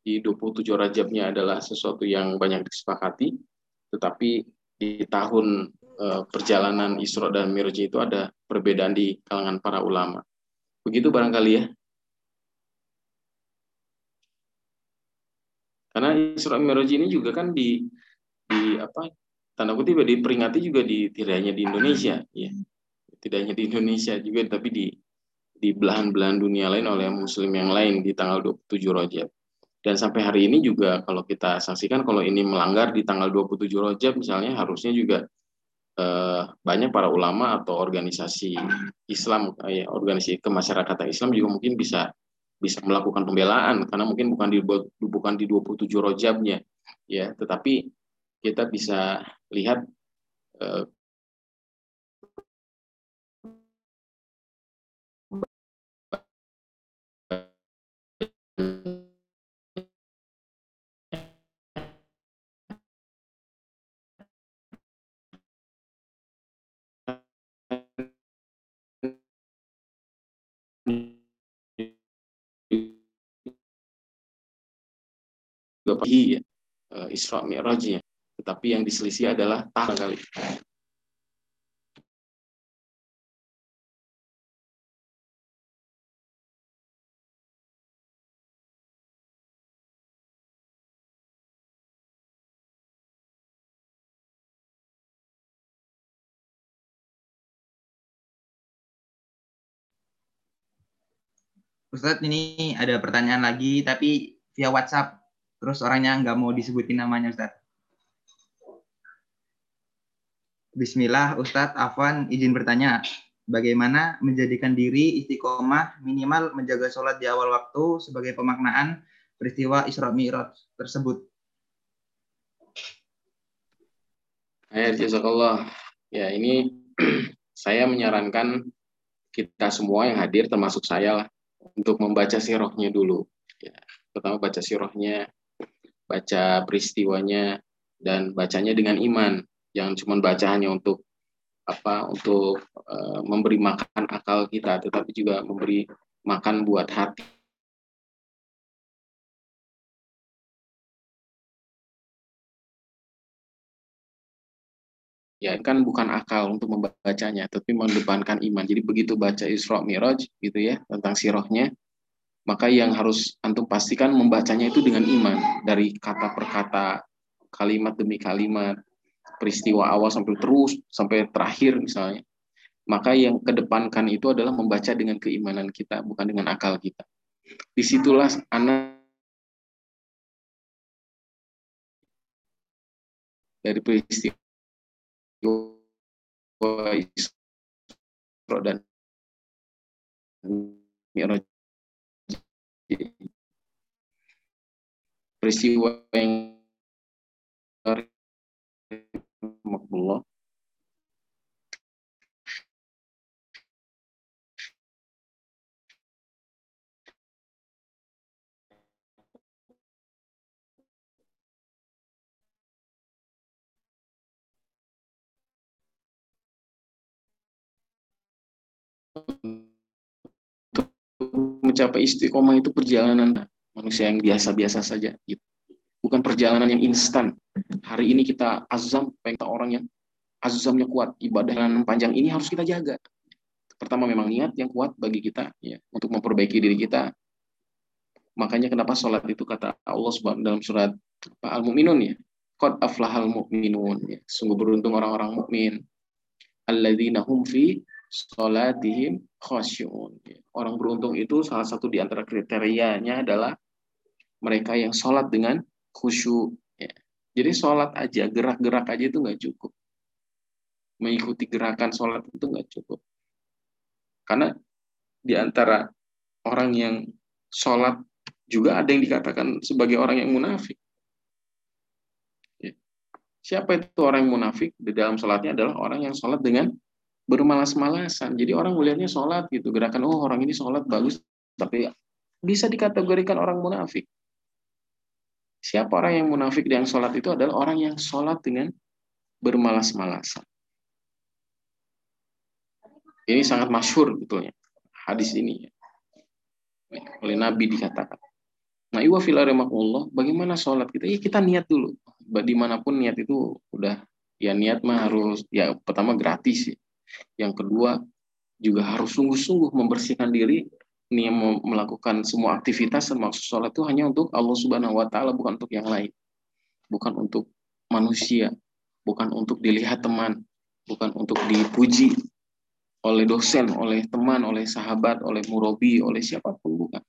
[0.01, 3.37] Di 27 Rajabnya adalah sesuatu yang banyak disepakati
[3.93, 4.41] tetapi
[4.81, 10.23] di tahun e, perjalanan Isra dan Mi'raj itu ada perbedaan di kalangan para ulama.
[10.81, 11.69] Begitu barangkali ya
[15.91, 17.83] karena Isra Mi'raj ini juga kan di
[18.47, 19.11] di apa
[19.55, 22.51] tanda kutip ya, diperingati juga di tidak hanya di Indonesia ya
[23.21, 24.85] tidak hanya di Indonesia juga tapi di
[25.61, 29.29] di belahan-belahan dunia lain oleh muslim yang lain di tanggal 27 Rajab.
[29.81, 34.13] Dan sampai hari ini juga kalau kita saksikan kalau ini melanggar di tanggal 27 Rajab
[34.17, 35.25] misalnya harusnya juga
[36.01, 38.57] eh, banyak para ulama atau organisasi
[39.05, 42.09] Islam eh, organisasi kemasyarakatan Islam juga mungkin bisa
[42.61, 44.61] bisa melakukan pembelaan karena mungkin bukan di
[45.01, 46.61] bukan di 27 Rajabnya
[47.09, 47.89] ya, tetapi
[48.45, 49.81] kita bisa lihat
[50.61, 50.85] eh,
[75.97, 76.41] pagi ya,
[76.95, 77.99] eh, Isra Mi'rajnya.
[78.37, 80.17] Tetapi yang diselisih adalah tahun kali.
[101.91, 105.20] Ustadz, ini ada pertanyaan lagi, tapi via WhatsApp.
[105.61, 107.61] Terus orangnya nggak mau disebutin namanya Ustadz.
[110.73, 113.05] Bismillah Ustadz Afwan izin bertanya.
[113.45, 119.05] Bagaimana menjadikan diri istiqomah minimal menjaga sholat di awal waktu sebagai pemaknaan
[119.37, 121.25] peristiwa Isra Mi'raj tersebut?
[124.71, 125.67] Ayat jazakallah.
[126.09, 126.79] Ya, ini
[127.53, 128.71] saya menyarankan
[129.35, 131.27] kita semua yang hadir termasuk saya lah
[131.75, 133.27] untuk membaca sirohnya dulu.
[133.59, 133.75] Ya,
[134.15, 135.27] pertama baca sirohnya,
[136.11, 137.63] baca peristiwanya
[138.03, 139.39] dan bacanya dengan iman.
[139.71, 141.07] Jangan cuma baca hanya untuk
[141.63, 145.87] apa untuk uh, memberi makan akal kita, tetapi juga memberi
[146.27, 147.23] makan buat hati
[155.41, 158.63] ya kan bukan akal untuk membacanya, tapi mendepankan iman.
[158.63, 161.73] Jadi begitu baca Isra Miraj gitu ya tentang sirohnya,
[162.41, 166.87] maka yang harus antum pastikan membacanya itu dengan iman dari kata per kata,
[167.53, 168.81] kalimat demi kalimat,
[169.37, 172.25] peristiwa awal sampai terus sampai terakhir misalnya.
[172.89, 177.05] Maka yang kedepankan itu adalah membaca dengan keimanan kita, bukan dengan akal kita.
[177.77, 178.97] Di situlah anak
[183.61, 184.33] dari peristiwa
[187.05, 188.81] Isra dan
[191.13, 191.50] Mi'raj
[195.41, 196.57] peristiwa yang
[199.65, 200.21] makbullah
[221.61, 223.45] mencapai istiqomah itu perjalanan
[223.77, 225.43] manusia yang biasa-biasa saja gitu.
[226.01, 227.37] Bukan perjalanan yang instan.
[227.85, 229.83] Hari ini kita azam, pengen orang yang
[230.41, 232.97] azamnya kuat, ibadah yang panjang ini harus kita jaga.
[233.77, 237.13] Pertama memang niat yang kuat bagi kita ya untuk memperbaiki diri kita.
[238.37, 240.93] Makanya kenapa sholat itu kata Allah dalam surat
[241.45, 242.13] Al-Mu'minun ya.
[242.61, 244.19] Qad aflahal mu'minun ya.
[244.29, 245.73] Sungguh beruntung orang-orang mukmin.
[246.69, 250.19] Alladzina hum fi sholatihim khasyun.
[250.51, 253.55] Orang beruntung itu salah satu di antara kriterianya adalah
[254.43, 255.63] mereka yang sholat dengan
[255.95, 256.51] khusyuk.
[256.75, 256.91] Ya.
[257.31, 259.71] Jadi sholat aja, gerak-gerak aja itu nggak cukup.
[260.99, 262.99] Mengikuti gerakan sholat itu nggak cukup.
[264.27, 264.51] Karena
[265.23, 265.87] di antara
[266.45, 266.95] orang yang
[267.47, 267.95] sholat
[268.43, 270.75] juga ada yang dikatakan sebagai orang yang munafik.
[272.59, 272.75] Ya.
[273.39, 274.75] Siapa itu orang yang munafik?
[274.75, 276.75] Di dalam sholatnya adalah orang yang sholat dengan
[277.31, 278.35] bermalas-malasan.
[278.35, 281.23] Jadi orang melihatnya sholat gitu, gerakan oh orang ini sholat bagus,
[281.55, 281.87] tapi
[282.43, 284.03] bisa dikategorikan orang munafik.
[285.63, 288.67] Siapa orang yang munafik yang sholat itu adalah orang yang sholat dengan
[289.39, 290.43] bermalas-malasan.
[293.31, 294.51] Ini sangat masyur betulnya
[295.07, 295.69] hadis ini
[297.23, 298.19] oleh Nabi dikatakan.
[298.91, 301.07] Nah, iwa filarimakullah, bagaimana sholat kita?
[301.07, 301.95] Ya kita niat dulu.
[302.19, 304.03] Di mana pun niat itu udah
[304.41, 306.75] ya niat mah harus ya pertama gratis sih
[307.35, 307.99] yang kedua,
[308.61, 310.69] juga harus sungguh-sungguh membersihkan diri
[311.11, 311.27] ini
[311.67, 315.83] melakukan semua aktivitas termasuk sholat itu hanya untuk Allah Subhanahu wa taala bukan untuk yang
[315.83, 316.07] lain.
[316.87, 317.51] Bukan untuk
[317.91, 318.47] manusia,
[319.03, 320.39] bukan untuk dilihat teman,
[320.87, 322.15] bukan untuk dipuji
[323.03, 327.03] oleh dosen, oleh teman, oleh sahabat, oleh murabi, oleh siapa pun bukan.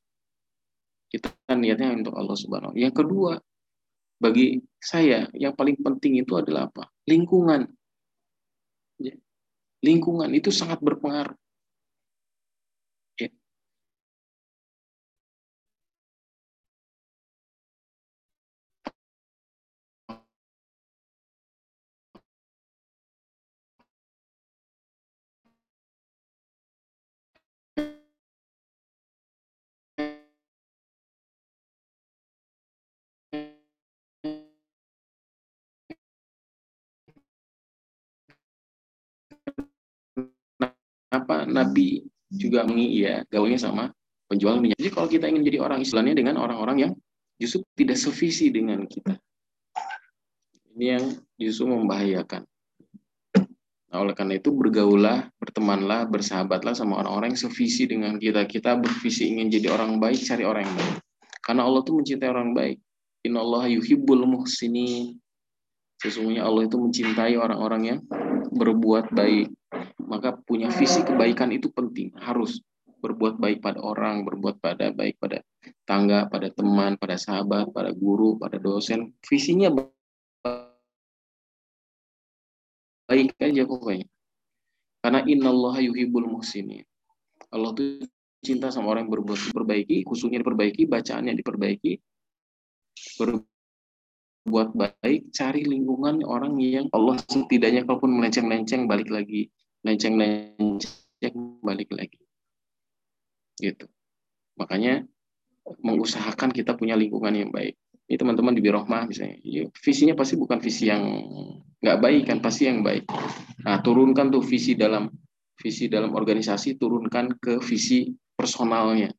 [1.12, 2.74] Kita niatnya untuk Allah Subhanahu.
[2.74, 3.38] Yang kedua,
[4.18, 6.90] bagi saya yang paling penting itu adalah apa?
[7.06, 7.70] Lingkungan
[9.82, 11.34] lingkungan itu sangat berpengaruh.
[41.52, 43.92] Nabi juga mengi ya gaulnya sama
[44.26, 44.80] penjual minyak.
[44.80, 46.92] Jadi kalau kita ingin jadi orang Islamnya dengan orang-orang yang
[47.36, 49.20] justru tidak sevisi dengan kita.
[50.72, 51.04] Ini yang
[51.36, 52.48] justru membahayakan.
[53.92, 58.48] Nah, oleh karena itu bergaulah, bertemanlah, bersahabatlah sama orang-orang yang sevisi dengan kita.
[58.48, 60.96] Kita bervisi ingin jadi orang baik, cari orang yang baik.
[61.44, 62.80] Karena Allah tuh mencintai orang baik.
[63.28, 65.20] Inna Allah yuhibbul muhsinin.
[66.02, 67.98] Sesungguhnya Allah itu mencintai orang-orang yang
[68.52, 69.54] berbuat baik
[70.12, 72.60] maka punya visi kebaikan itu penting harus
[73.02, 75.42] berbuat baik pada orang, berbuat pada baik pada
[75.88, 79.10] tangga, pada teman, pada sahabat, pada guru, pada dosen.
[79.26, 79.74] Visinya
[83.10, 84.06] baik aja pokoknya.
[85.02, 86.86] Karena innallaha yuhibbul muhsinin.
[87.50, 88.06] Allah tuh
[88.38, 91.98] cinta sama orang yang berbuat perbaiki, khususnya diperbaiki, bacaannya diperbaiki,
[94.42, 99.46] berbuat baik, cari lingkungan orang yang Allah setidaknya kalaupun melenceng-lenceng balik lagi,
[99.86, 102.18] lenceng-lenceng balik lagi.
[103.62, 103.86] Gitu.
[104.58, 105.06] Makanya
[105.78, 107.78] mengusahakan kita punya lingkungan yang baik.
[108.10, 109.38] Ini teman-teman di Birohmah misalnya.
[109.46, 111.06] Ya, visinya pasti bukan visi yang
[111.78, 113.06] nggak baik kan pasti yang baik.
[113.62, 115.06] Nah turunkan tuh visi dalam
[115.54, 119.14] visi dalam organisasi turunkan ke visi personalnya.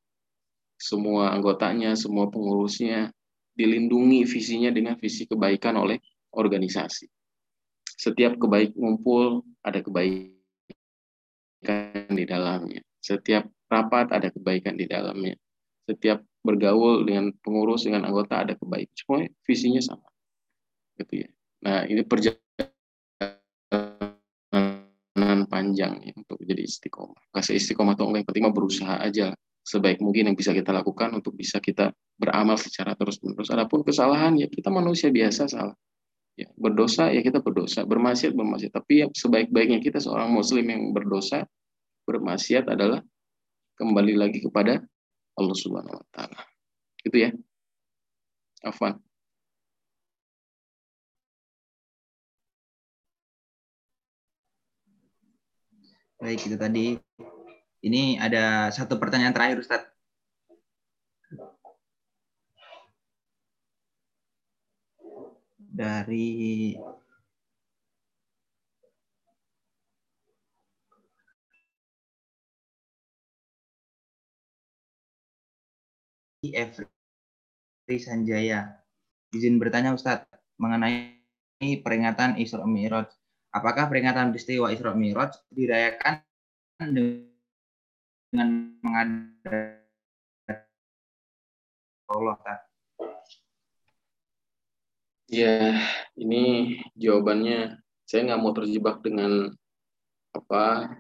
[0.76, 3.16] Semua anggotanya semua pengurusnya
[3.54, 6.02] dilindungi visinya dengan visi kebaikan oleh
[6.34, 7.08] organisasi
[7.94, 10.34] setiap kebaik ngumpul ada kebaikan
[12.10, 13.44] di dalamnya setiap
[13.74, 15.34] rapat ada kebaikan di dalamnya.
[15.90, 18.94] Setiap bergaul dengan pengurus dengan anggota ada kebaikan.
[18.94, 20.08] Semua visinya sama.
[21.02, 21.30] Gitu ya.
[21.66, 22.40] Nah, ini perjalanan
[25.52, 27.20] panjang ya untuk jadi istiqomah.
[27.36, 31.34] Kasih istiqomah atau enggak, yang penting berusaha aja sebaik mungkin yang bisa kita lakukan untuk
[31.40, 33.48] bisa kita beramal secara terus-menerus.
[33.50, 35.76] Adapun kesalahan ya kita manusia biasa salah.
[36.34, 38.74] Ya, berdosa ya kita berdosa, bermaksiat bermaksiat.
[38.74, 41.46] Tapi ya sebaik-baiknya kita seorang muslim yang berdosa,
[42.10, 43.00] bermaksiat adalah
[43.80, 44.84] kembali lagi kepada
[45.38, 46.42] Allah Subhanahu wa taala.
[47.06, 47.30] Itu ya.
[48.66, 48.98] Afwan.
[56.24, 56.86] Baik, itu tadi.
[57.84, 59.84] Ini ada satu pertanyaan terakhir, Ustaz.
[65.58, 66.80] Dari
[76.52, 78.80] Efri Sanjaya.
[79.36, 81.20] Izin bertanya Ustadz mengenai
[81.84, 83.12] peringatan Isra Mi'raj.
[83.52, 86.24] Apakah peringatan peristiwa Isra Mi'raj dirayakan
[86.80, 87.33] dengan
[88.34, 89.78] mengadakan
[92.10, 92.38] Allah
[95.30, 95.82] Ya,
[96.20, 99.50] ini jawabannya saya nggak mau terjebak dengan
[100.34, 100.94] apa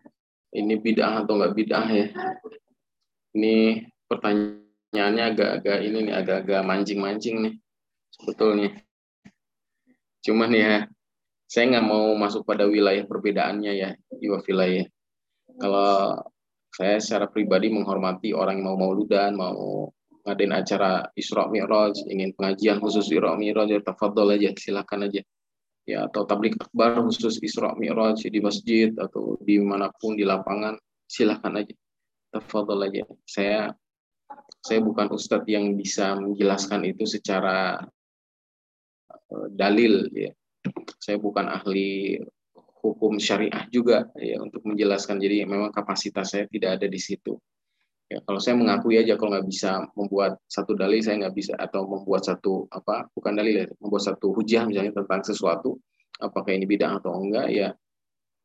[0.53, 2.07] ini bid'ah atau nggak bid'ah ya.
[3.33, 4.63] Ini pertanyaan
[4.93, 7.55] pertanyaannya agak-agak ini nih, agak-agak mancing-mancing nih
[8.13, 8.77] sebetulnya.
[10.21, 10.85] Cuman ya,
[11.49, 13.89] saya nggak mau masuk pada wilayah perbedaannya ya,
[14.21, 14.85] jiwa wilayah.
[15.57, 16.21] Kalau
[16.73, 19.93] saya secara pribadi menghormati orang yang mau mauludan, mau
[20.25, 25.21] ngadain acara Isra Mi'raj, ingin pengajian khusus Isra Mi'raj, ya tafadhol aja, silakan aja.
[25.83, 30.73] Ya, atau tablik akbar khusus Isra Mi'raj di masjid atau di mana pun di lapangan,
[31.05, 31.75] silakan aja.
[32.33, 33.05] Tafadhol aja.
[33.29, 33.69] Saya
[34.63, 37.83] saya bukan ustadz yang bisa menjelaskan itu secara
[39.29, 40.31] uh, dalil ya.
[40.97, 42.17] Saya bukan ahli
[42.83, 45.17] hukum syariah juga ya untuk menjelaskan.
[45.23, 47.39] Jadi memang kapasitas saya tidak ada di situ.
[48.11, 51.87] Ya, kalau saya mengakui aja kalau nggak bisa membuat satu dalil saya nggak bisa atau
[51.87, 55.79] membuat satu apa bukan dalil ya, membuat satu hujah misalnya tentang sesuatu
[56.21, 57.73] apakah ini bidang atau enggak ya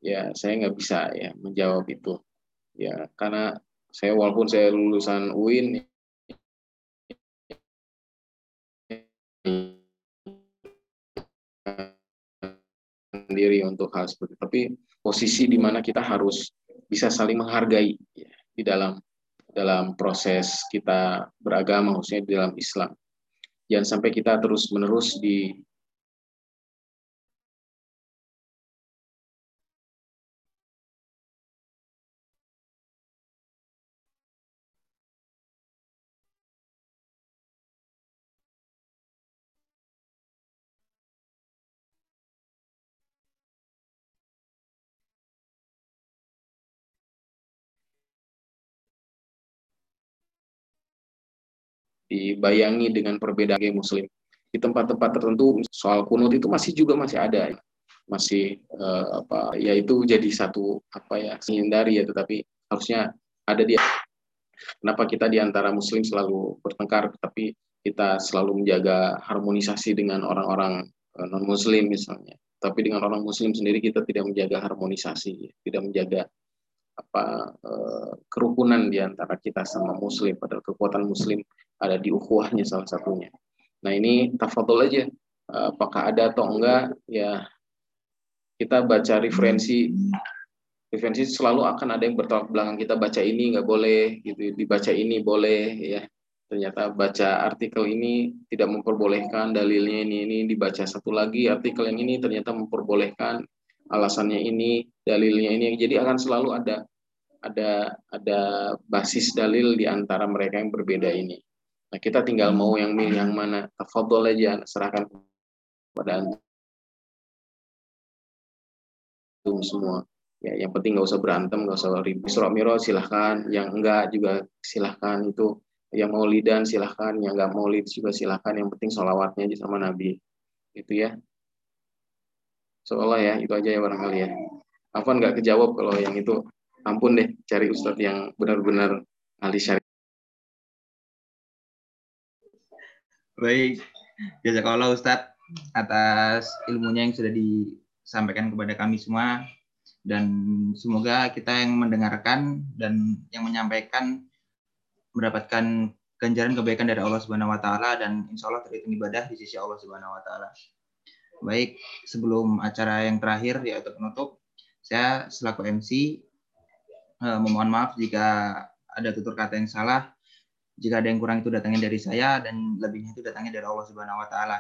[0.01, 2.17] ya saya nggak bisa ya menjawab itu
[2.79, 3.59] ya karena
[3.91, 5.83] saya walaupun saya lulusan UIN
[13.39, 14.43] sendiri untuk hal seperti itu.
[14.43, 14.61] Tapi
[14.99, 16.51] posisi di mana kita harus
[16.91, 18.99] bisa saling menghargai ya, di dalam
[19.55, 22.91] dalam proses kita beragama, khususnya di dalam Islam.
[23.71, 25.55] Jangan sampai kita terus menerus di
[52.09, 54.09] dibayangi dengan perbedaan muslim.
[54.49, 57.53] Di tempat-tempat tertentu soal kunut itu masih juga masih ada.
[58.09, 62.41] Masih uh, apa ya itu jadi satu apa ya menghindari ya tetapi
[62.73, 63.13] harusnya
[63.45, 63.77] ada dia
[64.81, 67.53] kenapa kita di antara muslim selalu bertengkar tapi
[67.85, 70.89] kita selalu menjaga harmonisasi dengan orang-orang
[71.21, 72.33] uh, non muslim misalnya.
[72.59, 76.21] Tapi dengan orang muslim sendiri kita tidak menjaga harmonisasi tidak menjaga
[76.99, 80.35] apa uh, kerukunan di antara kita sama muslim.
[80.41, 81.45] Padahal kekuatan muslim
[81.79, 83.31] ada di ukhuwahnya salah satunya.
[83.83, 85.07] Nah ini tafadhol aja,
[85.47, 87.47] apakah ada atau enggak ya
[88.59, 89.91] kita baca referensi.
[90.89, 95.21] Preferensi selalu akan ada yang bertolak belakang kita baca ini nggak boleh gitu dibaca ini
[95.23, 96.03] boleh ya.
[96.49, 102.17] Ternyata baca artikel ini tidak memperbolehkan dalilnya ini ini dibaca satu lagi artikel yang ini
[102.17, 103.45] ternyata memperbolehkan
[103.93, 105.77] alasannya ini dalilnya ini.
[105.77, 106.77] Jadi akan selalu ada
[107.45, 108.41] ada ada
[108.89, 111.39] basis dalil di antara mereka yang berbeda ini
[111.89, 113.69] nah kita tinggal mau yang milih yang mana.
[113.77, 116.39] Tafadhol aja serahkan kepada antum
[119.65, 120.05] semua.
[120.39, 122.31] Ya yang penting nggak usah berantem nggak usah ribut.
[122.31, 123.49] Isra Mi'raj silahkan.
[123.51, 124.33] Yang enggak juga
[124.63, 125.25] silahkan.
[125.27, 125.59] Itu
[125.91, 127.19] yang mau lidan silahkan.
[127.19, 128.55] Yang nggak mau lid juga silahkan.
[128.55, 130.15] Yang penting sholawatnya aja sama Nabi.
[130.77, 131.17] Itu ya.
[132.87, 134.31] Seolah ya itu aja ya barangkali ya.
[134.95, 136.45] Afan nggak kejawab kalau yang itu.
[136.87, 139.03] Ampun deh cari ustadz yang benar-benar
[139.43, 139.88] ahli syariat
[143.39, 143.79] Baik,
[144.43, 145.31] jazakallah Ustadz
[145.71, 149.47] atas ilmunya yang sudah disampaikan kepada kami semua
[150.03, 150.27] dan
[150.75, 154.27] semoga kita yang mendengarkan dan yang menyampaikan
[155.15, 159.55] mendapatkan ganjaran kebaikan dari Allah Subhanahu wa taala dan insya Allah terhitung ibadah di sisi
[159.55, 160.51] Allah Subhanahu wa taala.
[161.39, 161.79] Baik,
[162.11, 164.43] sebelum acara yang terakhir yaitu penutup,
[164.83, 166.27] saya selaku MC
[167.23, 170.11] eh, memohon maaf jika ada tutur kata yang salah.
[170.79, 174.23] Jika ada yang kurang itu datangnya dari saya dan lebihnya itu datangnya dari Allah Subhanahu
[174.23, 174.59] wa taala.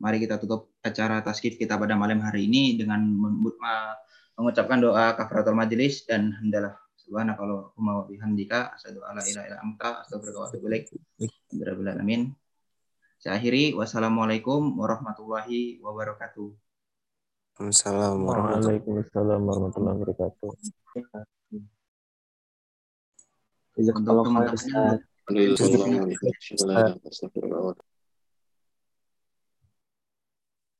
[0.00, 3.00] Mari kita tutup acara taskif kita pada malam hari ini dengan
[4.36, 9.90] mengucapkan doa kafaratul majelis dan hendalah subhanakallahumma wa bihamdika asyhadu an la ilaha illa anta
[10.04, 10.84] astaghfiruka wa atubu ilaik.
[11.52, 12.32] Alamin.
[13.16, 16.48] Saya akhiri wassalamualaikum warahmatullahi wabarakatuh.
[17.56, 21.32] Waalaikumsalam warahmatullahi wabarakatuh.
[23.76, 26.96] Untuk teman-teman Alhamdulillah.